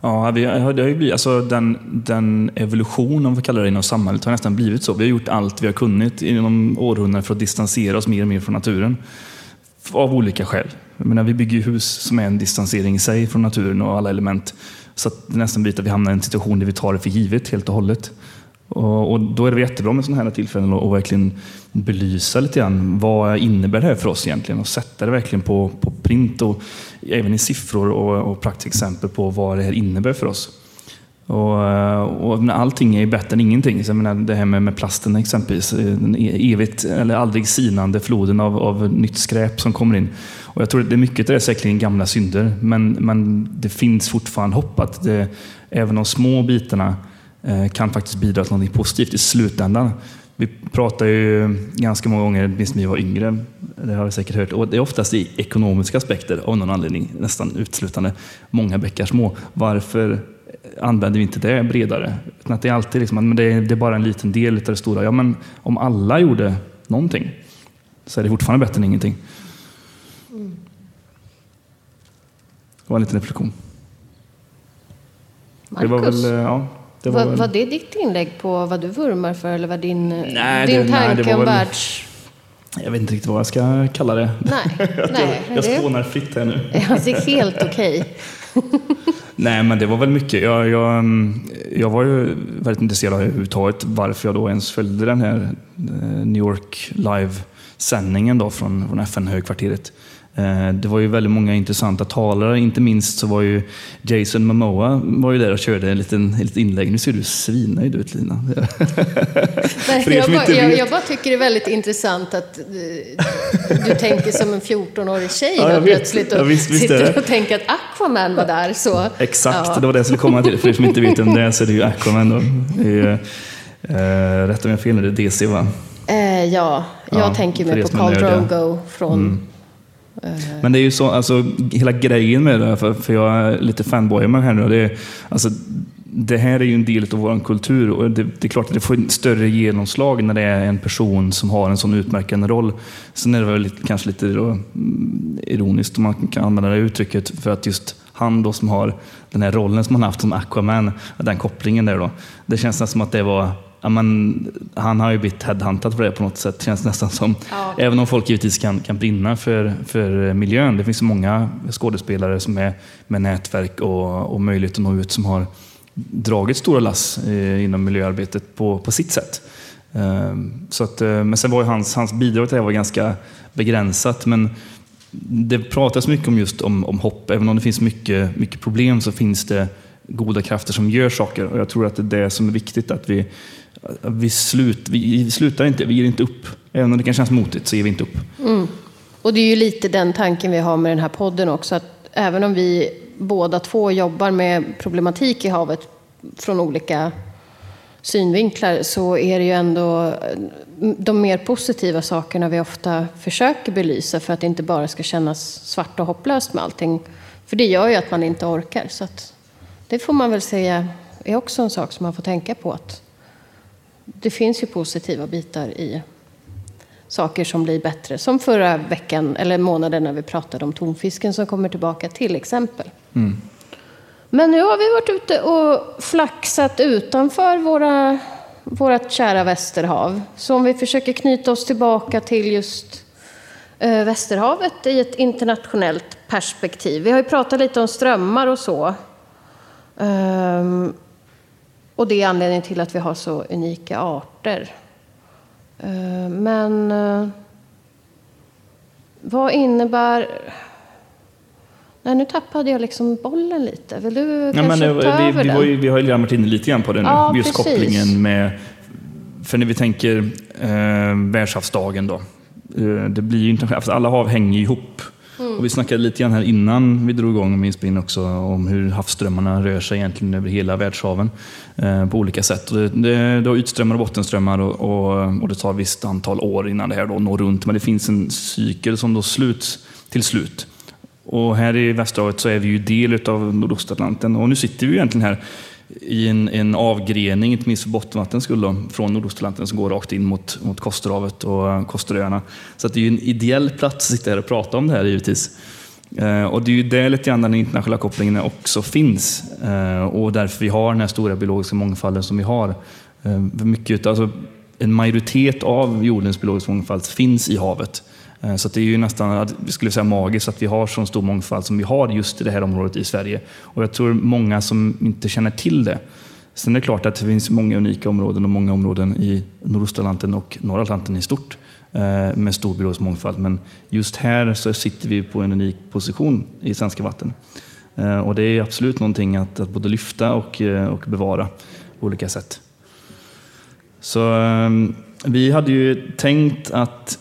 [0.00, 3.68] Ja, vi har, det har ju blivit, alltså den, den evolution, om vi kallar det
[3.68, 4.92] inom samhället, har nästan blivit så.
[4.92, 8.28] Vi har gjort allt vi har kunnat inom århundraden för att distansera oss mer och
[8.28, 8.96] mer från naturen.
[9.92, 10.68] Av olika skäl.
[10.96, 13.98] Jag menar, vi bygger ju hus som är en distansering i sig från naturen och
[13.98, 14.54] alla element.
[14.94, 16.98] Så att det nästan blir att vi hamnar i en situation där vi tar det
[16.98, 18.10] för givet helt och hållet.
[18.68, 21.32] Och, och då är det jättebra med sådana här tillfällen och, verkligen
[21.72, 25.70] belysa lite grann vad innebär det här för oss egentligen och sätta det verkligen på,
[25.80, 26.62] på print och
[27.08, 30.50] även i siffror och, och praktiska exempel på vad det här innebär för oss.
[31.26, 33.84] Och, eh, och allting är bättre än ingenting.
[33.84, 35.72] Så jag menar, det här med, med plasten exempelvis.
[35.72, 40.08] Eh, den e, evigt eller aldrig sinande floden av, av nytt skräp som kommer in.
[40.42, 42.54] Och jag tror att det är mycket av det är säkerligen gamla synder.
[42.60, 45.28] Men, men det finns fortfarande hopp att det,
[45.70, 46.96] även de små bitarna
[47.72, 49.90] kan faktiskt bidra till något positivt i slutändan.
[50.36, 53.38] Vi pratar ju ganska många gånger, minst när vi var yngre,
[53.84, 57.12] det har vi säkert hört, och det är oftast i ekonomiska aspekter av någon anledning,
[57.18, 58.12] nästan uteslutande.
[58.50, 59.36] Många bäckar små.
[59.52, 60.20] Varför
[60.80, 62.14] använder vi inte det bredare?
[62.40, 64.76] Utan att det är alltid liksom, men det är, bara en liten del av det
[64.76, 65.04] stora.
[65.04, 66.54] Ja, men om alla gjorde
[66.86, 67.30] någonting
[68.06, 69.16] så är det fortfarande bättre än ingenting.
[72.76, 73.52] Det var en liten reflektion.
[75.68, 76.68] Det var Marcus, väl, eh, ja,
[77.04, 79.76] det var var, väl, var det ditt inlägg på vad du vurmar för eller var
[79.78, 82.02] din, Nej, din det- nej, tanke var om väl- världs...
[82.84, 84.30] Jag vet inte riktigt vad jag ska kalla det.
[84.40, 84.76] Nej,
[85.12, 85.42] nej.
[85.54, 86.60] jag det- spånar fritt här nu.
[86.72, 88.04] Ja, det är helt okej.
[89.36, 90.42] Nej, men det var väl mycket.
[90.42, 91.40] Jag, jag, mm,
[91.76, 92.28] jag var ju
[92.60, 95.48] väldigt intresserad av överhuvudtaget varför jag då ens följde den här
[95.78, 99.92] eh, New York Live-sändningen då från, från FN-högkvarteret.
[100.36, 103.62] Eh, det var ju väldigt många intressanta talare, inte minst så var ju
[104.02, 106.92] Jason Momoa var ju där och körde en liten, ett inlägg.
[106.92, 108.34] Nu ser du svinnöjd ut Lina.
[109.88, 113.14] Nej, jag, bara, jag, jag, bara tycker det är väldigt intressant att du,
[113.70, 117.26] eh, du tänker som en 14-årig tjej ja, plötsligt och ja, visst, visst sitter och
[117.26, 118.72] tänker att Aquaman var där.
[118.72, 119.80] Så, Exakt, ja.
[119.80, 120.58] det var det jag skulle komma till.
[120.58, 122.30] För er som inte vet vem det är så är det ju Aquaman.
[122.30, 122.36] Då.
[122.88, 123.18] Är,
[123.82, 125.66] eh, rätt om jag fel, det är DC va?
[126.06, 129.46] Eh, ja, jag ja, tänker mig på Carl Drogo från mm.
[130.24, 130.30] Eh.
[130.62, 133.84] Men det är ju så, alltså hela grejen med det, för, för jag är lite
[133.84, 134.98] fanboy med här nu, det, är,
[135.28, 135.50] alltså,
[136.04, 138.74] det här är ju en del av vår kultur och det, det, är klart att
[138.74, 142.46] det får en större genomslag när det är en person som har en sån utmärkande
[142.46, 142.72] roll.
[143.14, 144.58] Sen är det väl lite, kanske lite då,
[145.42, 148.94] ironiskt om man kan använda det uttrycket för att just han då som har
[149.30, 152.10] den här rollen som han haft som Aquaman, den kopplingen där då.
[152.46, 153.50] Det känns nästan som att det var
[153.84, 156.62] ja, men, han har ju blivit headhuntad för det på något sätt.
[156.62, 157.34] Känns nästan som.
[157.50, 157.74] Ja.
[157.78, 160.76] Även om folk givetvis kan, kan brinna för, för miljön.
[160.76, 162.72] Det finns så många skådespelare som är
[163.06, 165.46] med nätverk och, och möjlighet att nå ut som har
[165.94, 169.42] dragit stora lass eh, inom miljöarbetet på, på sitt sätt.
[169.92, 170.34] Eh,
[170.70, 173.14] så att, eh, men sen var ju hans, hans bidrag till det var ganska
[173.52, 174.26] begränsat.
[174.26, 174.50] Men
[175.28, 177.30] det pratas mycket om just om, om hopp.
[177.30, 179.68] Även om det finns mycket, mycket problem så finns det
[180.08, 181.44] goda krafter som gör saker.
[181.44, 182.90] Och jag tror att det är det som är viktigt.
[182.90, 183.26] Att vi,
[184.02, 186.46] vi, slut, vi slutar inte, vi ger inte upp.
[186.72, 188.16] Även om det kan kännas motigt så ger vi inte upp.
[188.38, 188.68] Mm.
[189.22, 191.74] Och det är ju lite den tanken vi har med den här podden också.
[191.74, 195.88] Att även om vi båda två jobbar med problematik i havet
[196.36, 197.12] från olika
[198.02, 200.14] synvinklar så är det ju ändå
[200.78, 205.60] de mer positiva sakerna vi ofta försöker belysa för att det inte bara ska kännas
[205.64, 207.00] svart och hopplöst med allting.
[207.46, 208.86] För det gör ju att man inte orkar.
[208.88, 209.08] Så
[209.88, 210.88] det får man väl säga
[211.24, 212.72] är också en sak som man får tänka på.
[212.72, 213.03] att
[214.24, 216.02] det finns ju positiva bitar i
[217.08, 218.18] saker som blir bättre.
[218.18, 222.90] Som förra veckan, eller månaden när vi pratade om tonfisken som kommer tillbaka till exempel.
[223.14, 223.36] Mm.
[224.30, 228.18] Men nu har vi varit ute och flaxat utanför våra,
[228.64, 230.20] vårt kära Västerhav.
[230.36, 233.04] Så om vi försöker knyta oss tillbaka till just
[233.78, 237.02] eh, Västerhavet i ett internationellt perspektiv.
[237.02, 238.94] Vi har ju pratat lite om strömmar och så.
[239.96, 240.94] Um,
[241.96, 244.70] och det är anledningen till att vi har så unika arter.
[245.84, 247.28] Uh, men uh,
[249.20, 250.28] vad innebär...
[252.02, 253.98] Nej, nu tappade jag liksom bollen lite.
[254.00, 255.60] Vill du Nej, kanske men, ta vi, över vi, den?
[255.60, 257.08] Vi, vi har ju redan varit inne lite grann på det nu.
[257.08, 257.74] Ja, just precis.
[257.74, 258.50] kopplingen med...
[259.44, 260.18] För när vi tänker
[260.60, 262.14] eh, världshavsdagen då.
[262.76, 265.02] Eh, det blir ju inte, alla hav hänger ihop.
[265.38, 265.58] Mm.
[265.58, 268.90] Och vi snackade lite grann här innan vi drog igång med inspelningen också om hur
[268.90, 271.30] havsströmmarna rör sig egentligen över hela världshaven
[271.76, 272.70] eh, på olika sätt.
[272.70, 276.04] Och det, det, det har ytströmmar och bottenströmmar och, och, och, det tar ett visst
[276.04, 277.66] antal år innan det här då når runt.
[277.66, 279.78] Men det finns en cykel som då sluts
[280.08, 280.66] till slut.
[281.24, 284.92] Och här i Västerhavet så är vi ju del av Nordostatlanten och nu sitter vi
[284.92, 285.42] egentligen här
[286.00, 290.12] i en, en avgrening, inte minst för bottenvattnets skull, då, från Nordostatlanten som går rakt
[290.12, 292.42] in mot, mot Kosterhavet och eh, Kosteröarna.
[292.76, 295.04] Så det är ju en ideell plats att sitta här och prata om det här
[295.04, 295.58] givetvis.
[296.16, 300.32] Eh, och det är ju där lite grann den internationella kopplingen också finns eh, och
[300.32, 302.74] därför vi har den här stora biologiska mångfalden som vi har.
[303.22, 304.30] Eh, mycket, alltså,
[304.78, 308.02] en majoritet av jordens biologiska mångfald finns i havet.
[308.40, 311.22] Eh, så det är ju nästan, vi skulle säga magiskt att vi har så stor
[311.22, 313.40] mångfald som vi har just i det här området i Sverige.
[313.48, 315.98] Och jag tror många som inte känner till det.
[316.54, 320.34] Sen är det klart att det finns många unika områden och många områden i Nordostatlanten
[320.34, 321.58] och norra Atlanten i stort
[321.92, 323.38] eh, med stor biologisk mångfald.
[323.38, 327.32] Men just här så sitter vi på en unik position i svenska vatten.
[327.96, 331.48] Eh, och det är absolut någonting att, att både lyfta och, och bevara
[332.00, 332.60] på olika sätt.
[334.04, 334.38] Så
[335.24, 337.18] vi hade ju tänkt att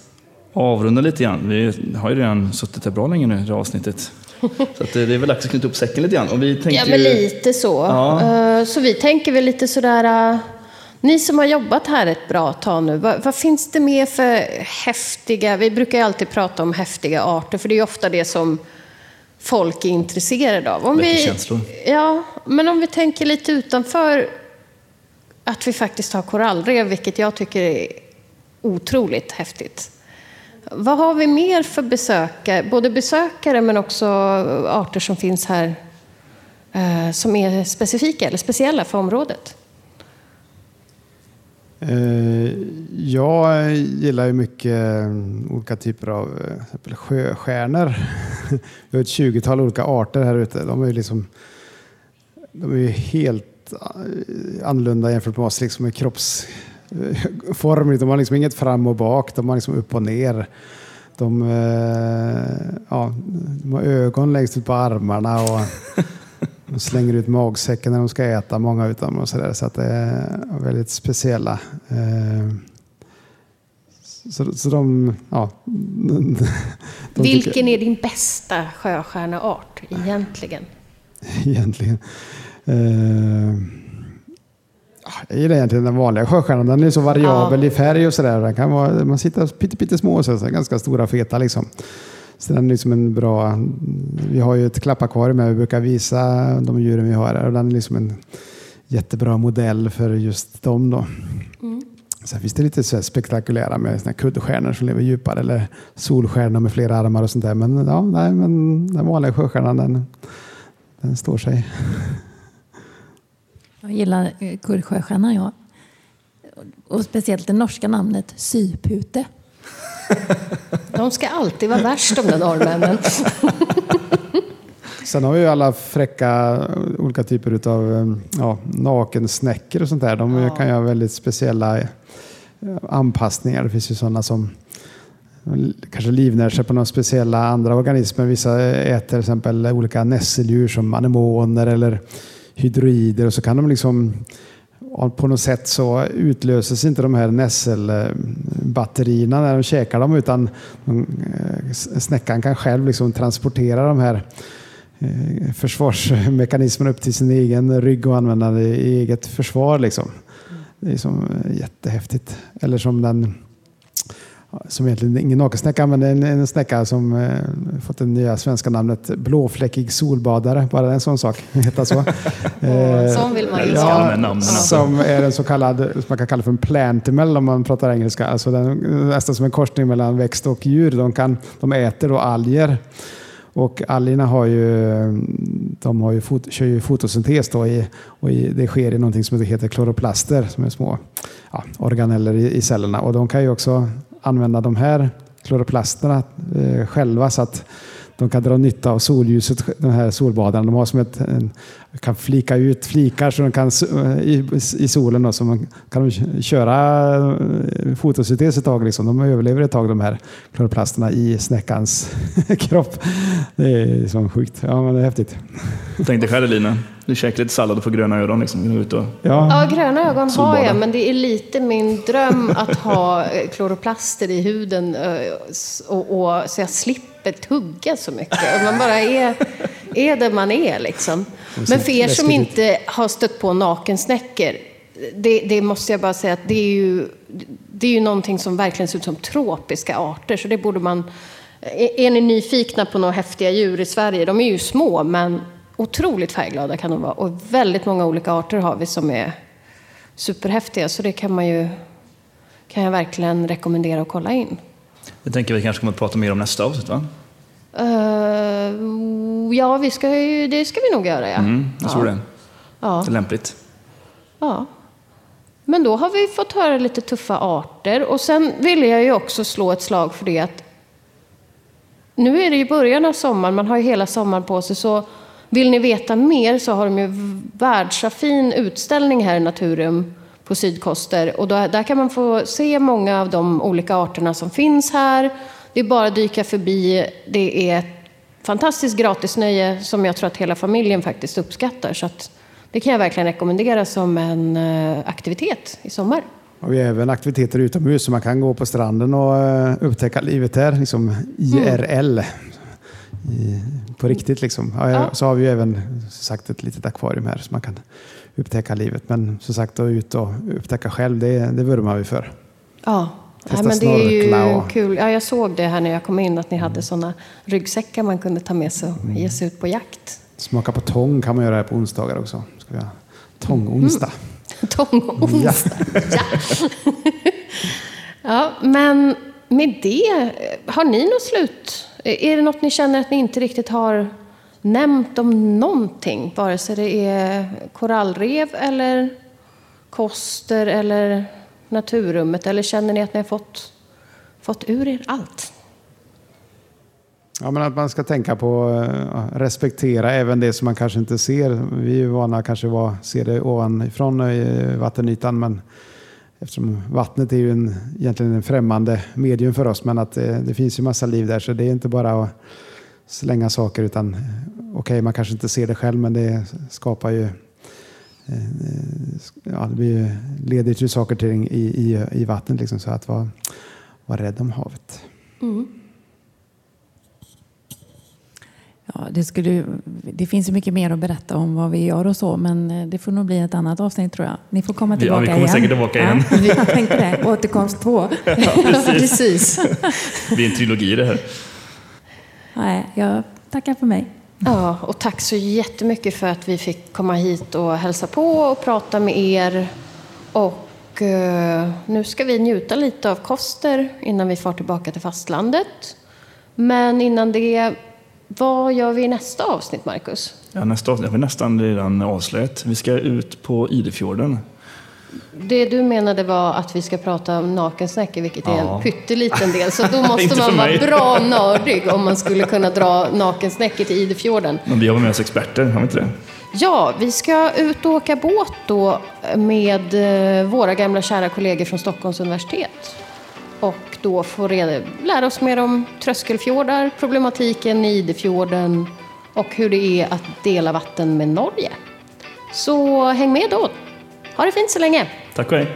[0.53, 1.49] avrunda lite grann.
[1.49, 4.11] Vi har ju redan suttit här bra länge nu i det avsnittet.
[4.77, 6.29] Så det är väl dags att knyta upp säcken lite grann.
[6.29, 7.73] Och vi ja, men lite så.
[7.73, 8.21] Ja.
[8.59, 10.31] Eh, så vi tänker väl lite sådär...
[10.34, 10.38] Eh,
[11.01, 14.36] ni som har jobbat här ett bra tag nu, vad, vad, finns det mer för
[14.86, 15.57] häftiga...
[15.57, 18.57] Vi brukar ju alltid prata om häftiga arter, för det är ju ofta det som
[19.39, 20.86] folk är intresserade av.
[20.86, 21.59] Om vi, känslor.
[21.86, 24.29] Ja, men om vi tänker lite utanför
[25.43, 27.87] att vi faktiskt har korallrev, vilket jag tycker är
[28.61, 29.91] otroligt häftigt.
[30.71, 32.63] Vad har vi mer för besökare?
[32.63, 34.05] Både besökare men också
[34.67, 35.75] arter som finns här
[36.71, 39.55] eh, som är specifika eller speciella för området?
[41.79, 42.51] Eh,
[42.97, 46.29] jag gillar ju mycket eh, olika typer av
[46.87, 47.95] eh, sjöstjärnor.
[48.89, 50.63] Vi har ett tjugotal olika arter här ute.
[50.63, 51.27] De är ju liksom
[52.51, 52.87] de är ju
[53.82, 57.97] helt eh, annorlunda jämfört med oss liksom med kroppsform.
[57.97, 60.47] De har liksom inget fram och bak, de har liksom upp och ner.
[61.17, 63.13] De, eh, ja,
[63.63, 65.49] de har ögon längst ut på armarna och
[66.65, 69.19] de slänger ut magsäcken när de ska äta, många av dem.
[69.19, 71.59] Och så där, så att det är väldigt speciella.
[71.88, 72.49] Eh,
[74.32, 75.49] så, så de, ja.
[77.15, 80.65] De Vilken tycker, är din bästa sjöstjärneart egentligen?
[81.45, 81.97] Egentligen?
[82.66, 83.53] Eh,
[85.30, 86.66] jag gillar egentligen den vanliga sjöstjärnan.
[86.66, 87.68] Den är så variabel ja.
[87.68, 88.53] i färg och sådär.
[88.53, 91.66] kan vara, man sitter pyttesmå, så, så ganska stora feta liksom.
[92.38, 93.59] Så den är liksom en bra...
[94.32, 96.22] Vi har ju ett klappakvarium här vi brukar visa
[96.61, 97.36] de djuren vi har.
[97.36, 98.14] Och den är liksom en
[98.88, 100.89] jättebra modell för just dem.
[100.89, 101.05] Då.
[101.61, 101.82] Mm.
[102.24, 106.72] Sen finns det lite så spektakulära med såna kuddstjärnor som lever djupare eller solstjärnor med
[106.72, 107.53] flera armar och sånt där.
[107.53, 110.05] Men, ja, nej, men den vanliga sjöstjärnan den,
[111.01, 111.68] den står sig.
[113.84, 115.51] Jag gillar eh, kurdsjöstjärnan jag.
[116.88, 119.25] Och speciellt det norska namnet Sypute.
[120.91, 122.97] De ska alltid vara värst de där norrmännen.
[125.05, 126.61] Sen har vi ju alla fräcka
[126.97, 130.15] olika typer av eh, ja, nakensnäckor och sånt där.
[130.15, 130.49] De ja.
[130.49, 131.88] kan göra väldigt speciella eh,
[132.89, 133.63] anpassningar.
[133.63, 134.49] Det finns ju sådana som
[135.91, 138.25] kanske livnär sig på några speciella andra organismer.
[138.25, 141.99] Vissa äter till exempel olika nässeldjur som anemoner eller
[142.55, 144.13] hydroider och så kan de liksom
[145.15, 150.49] på något sätt så utlöses inte de här nässelbatterierna när de käkar dem utan
[150.85, 154.23] eh, snäckan kan själv liksom transportera de här
[154.99, 159.79] eh, försvarsmekanismerna upp till sin egen rygg och använda det i eget försvar.
[159.79, 160.11] Liksom.
[160.79, 162.37] Det är som eh, jättehäftigt.
[162.61, 163.33] Eller som den
[164.67, 169.07] som egentligen ingen nakensnäcka, men en, en snäcka som eh, fått det nya svenska namnet
[169.07, 170.67] blåfläckig solbadare.
[170.71, 171.43] Bara en sån sak.
[171.51, 171.95] Heter så.
[172.67, 176.43] eh, som vill man ju ja, Som är en så kallad, som man kan kalla
[176.43, 178.27] för en plantimal om man pratar engelska.
[178.27, 178.77] Alltså den,
[179.09, 180.91] nästan som en korsning mellan växt och djur.
[180.91, 182.77] De, kan, de äter då alger.
[183.53, 184.65] Och algerna har ju,
[185.79, 189.23] de har ju fot, kör ju fotosyntes då i, och i, det sker i någonting
[189.23, 190.97] som heter kloroplaster som är små
[191.51, 192.99] ja, organeller i, i cellerna.
[192.99, 193.89] Och de kan ju också
[194.24, 195.09] använda de här
[195.43, 196.24] kloroplasterna
[196.55, 197.65] eh, själva så att
[198.17, 200.65] de kan dra nytta av solljuset, de här solbadarna.
[200.65, 201.51] De har som ett, en,
[201.99, 206.09] kan flika ut flikar så de kan, eh, i, i solen då, så man kan
[206.09, 208.83] de köra eh, fotosyntes ett tag.
[208.83, 209.05] Liksom.
[209.05, 210.17] De överlever ett tag de här
[210.55, 212.11] kloroplasterna i snäckans
[212.59, 213.03] kropp.
[213.55, 214.59] Det är så sjukt.
[214.61, 215.35] Ja, men det är häftigt.
[216.05, 218.39] Tänk dig själv Lina, du käkar lite sallad och får gröna ögon.
[218.39, 218.81] Liksom.
[218.81, 219.61] Ut och ja.
[219.61, 220.57] ja, gröna ögon solbada.
[220.57, 224.95] har jag, men det är lite min dröm att ha kloroplaster i huden
[225.87, 228.55] och, och, så jag slipper tugga så mycket.
[228.57, 229.35] Och man bara är,
[229.95, 231.25] är där man är liksom.
[231.55, 234.53] Men för er som inte har stött på nakensnäckor,
[235.15, 237.07] det, det, måste jag bara säga att det är ju,
[237.71, 240.37] det är ju någonting som verkligen ser ut som tropiska arter.
[240.37, 241.11] Så det borde man...
[241.97, 244.25] Är ni nyfikna på några häftiga djur i Sverige?
[244.25, 245.41] De är ju små, men
[245.75, 247.11] otroligt färgglada kan de vara.
[247.11, 249.31] Och väldigt många olika arter har vi som är
[250.15, 250.89] superhäftiga.
[250.89, 251.67] Så det kan man ju
[252.67, 254.57] kan jag verkligen rekommendera att kolla in.
[255.23, 257.05] Det tänker vi kanske kommer att prata mer om nästa avsnitt, va?
[257.79, 258.62] Uh,
[259.53, 261.37] ja, vi ska ju, det ska vi nog göra, ja.
[261.37, 262.11] Mm, jag tror ja.
[262.11, 262.17] det.
[262.79, 263.03] Ja.
[263.05, 263.55] Det är lämpligt.
[264.39, 264.65] Ja.
[265.65, 268.03] Men då har vi fått höra lite tuffa arter.
[268.03, 270.63] Och sen vill jag ju också slå ett slag för det att
[272.15, 274.75] nu är det ju början av sommaren, man har ju hela sommaren på sig.
[274.75, 275.03] Så
[275.49, 277.09] vill ni veta mer så har de ju
[277.53, 281.39] världsafin utställning här i Naturum på Sydkoster.
[281.39, 285.29] Och då, där kan man få se många av de olika arterna som finns här.
[285.73, 287.05] Det är bara att dyka förbi.
[287.27, 287.83] Det är
[288.43, 291.93] fantastiskt gratisnöje som jag tror att hela familjen faktiskt uppskattar.
[291.93, 292.09] Så
[292.71, 296.23] det kan jag verkligen rekommendera som en eh, aktivitet i sommar.
[296.59, 300.21] Och vi har även aktiviteter utomhus så man kan gå på stranden och eh, upptäcka
[300.21, 302.19] livet där, liksom IRL.
[302.19, 302.25] Mm.
[303.31, 303.63] I,
[303.97, 304.73] på riktigt liksom.
[304.77, 305.81] Ja, Så har vi även
[306.11, 307.79] sagt ett litet akvarium här så man kan
[308.35, 309.03] upptäcka livet.
[309.07, 312.31] Men som sagt, att ut och upptäcka själv, det, det vurmar vi för.
[312.85, 313.09] Ja,
[313.49, 314.69] ja men det är ju och...
[314.69, 314.97] kul.
[314.97, 317.13] Ja, jag såg det här när jag kom in, att ni hade sådana
[317.45, 319.17] ryggsäckar man kunde ta med sig och mm.
[319.17, 320.19] ge sig ut på jakt.
[320.37, 322.43] Smaka på tång kan man göra här på onsdagar också.
[322.57, 322.87] Ska vi ha
[323.39, 324.11] tångonsdag.
[324.11, 324.67] Mm.
[324.69, 326.01] Tångonsdag, ja.
[326.11, 326.69] ja.
[328.21, 329.15] ja, men
[329.47, 330.31] med det,
[330.65, 331.87] har ni något slut?
[332.03, 334.09] Är det något ni känner att ni inte riktigt har
[334.61, 339.09] nämnt om någonting, vare sig det är korallrev eller
[339.89, 341.25] koster eller
[341.74, 343.74] naturrummet, eller känner ni att ni har fått,
[344.41, 345.53] fått ur er allt?
[347.41, 348.67] Ja, men att man ska tänka på
[349.13, 351.49] att respektera även det som man kanske inte ser.
[351.71, 355.61] Vi är vana kanske att se det ovanifrån eh, i vattenytan, men
[356.39, 360.53] eftersom vattnet är ju en, egentligen en främmande medium för oss, men att det, det
[360.53, 362.30] finns ju massa liv där, så det är inte bara att
[363.07, 364.15] slänga saker, utan
[364.57, 367.28] okej, okay, man kanske inte ser det själv, men det skapar ju
[369.43, 373.30] ja, det leder till saker till i, i, i vattnet, liksom, så att vara,
[374.05, 375.01] vara rädd om havet.
[375.41, 375.67] Mm.
[378.93, 379.63] Ja, det, skulle,
[380.13, 382.88] det finns ju mycket mer att berätta om vad vi gör och så, men eh,
[382.88, 384.38] det får nog bli ett annat avsnitt tror jag.
[384.49, 385.39] Ni får komma tillbaka igen.
[385.39, 385.69] Ja, vi kommer igen.
[385.69, 386.24] säkert tillbaka igen.
[386.47, 387.30] Ja, jag tänkte det.
[387.30, 388.07] Återkomst två.
[388.26, 389.17] Ja, precis.
[389.17, 389.59] precis.
[390.30, 391.19] Det blir en trilogi det här.
[392.53, 394.22] Nej, jag tackar för mig.
[394.45, 398.63] Ja, och tack så jättemycket för att vi fick komma hit och hälsa på och
[398.63, 399.67] prata med er.
[400.31, 405.97] Och eh, nu ska vi njuta lite av Koster innan vi far tillbaka till fastlandet.
[406.55, 407.73] Men innan det
[408.27, 410.33] vad gör vi i nästa avsnitt, Marcus?
[410.51, 412.65] Ja, nästa avsnitt har vi nästan redan avslöjat.
[412.65, 414.39] Vi ska ut på Idefjorden.
[415.32, 419.72] Det du menade var att vi ska prata om nakensnäckor, vilket är en pytteliten del.
[419.72, 424.59] Så då måste man vara bra nördig om man skulle kunna dra nakensnäckor till Idefjorden.
[424.66, 426.07] Men vi har med oss experter, har vi inte det?
[426.55, 429.01] Ja, vi ska ut och åka båt då
[429.36, 429.93] med
[430.39, 432.95] eh, våra gamla kära kollegor från Stockholms universitet
[433.59, 438.88] och då få reda, lära oss mer om tröskelfjordar, problematiken i Idefjorden
[439.34, 441.72] och hur det är att dela vatten med Norge.
[442.53, 443.70] Så häng med då!
[444.36, 445.07] Ha det fint så länge!
[445.34, 445.67] Tack och hej!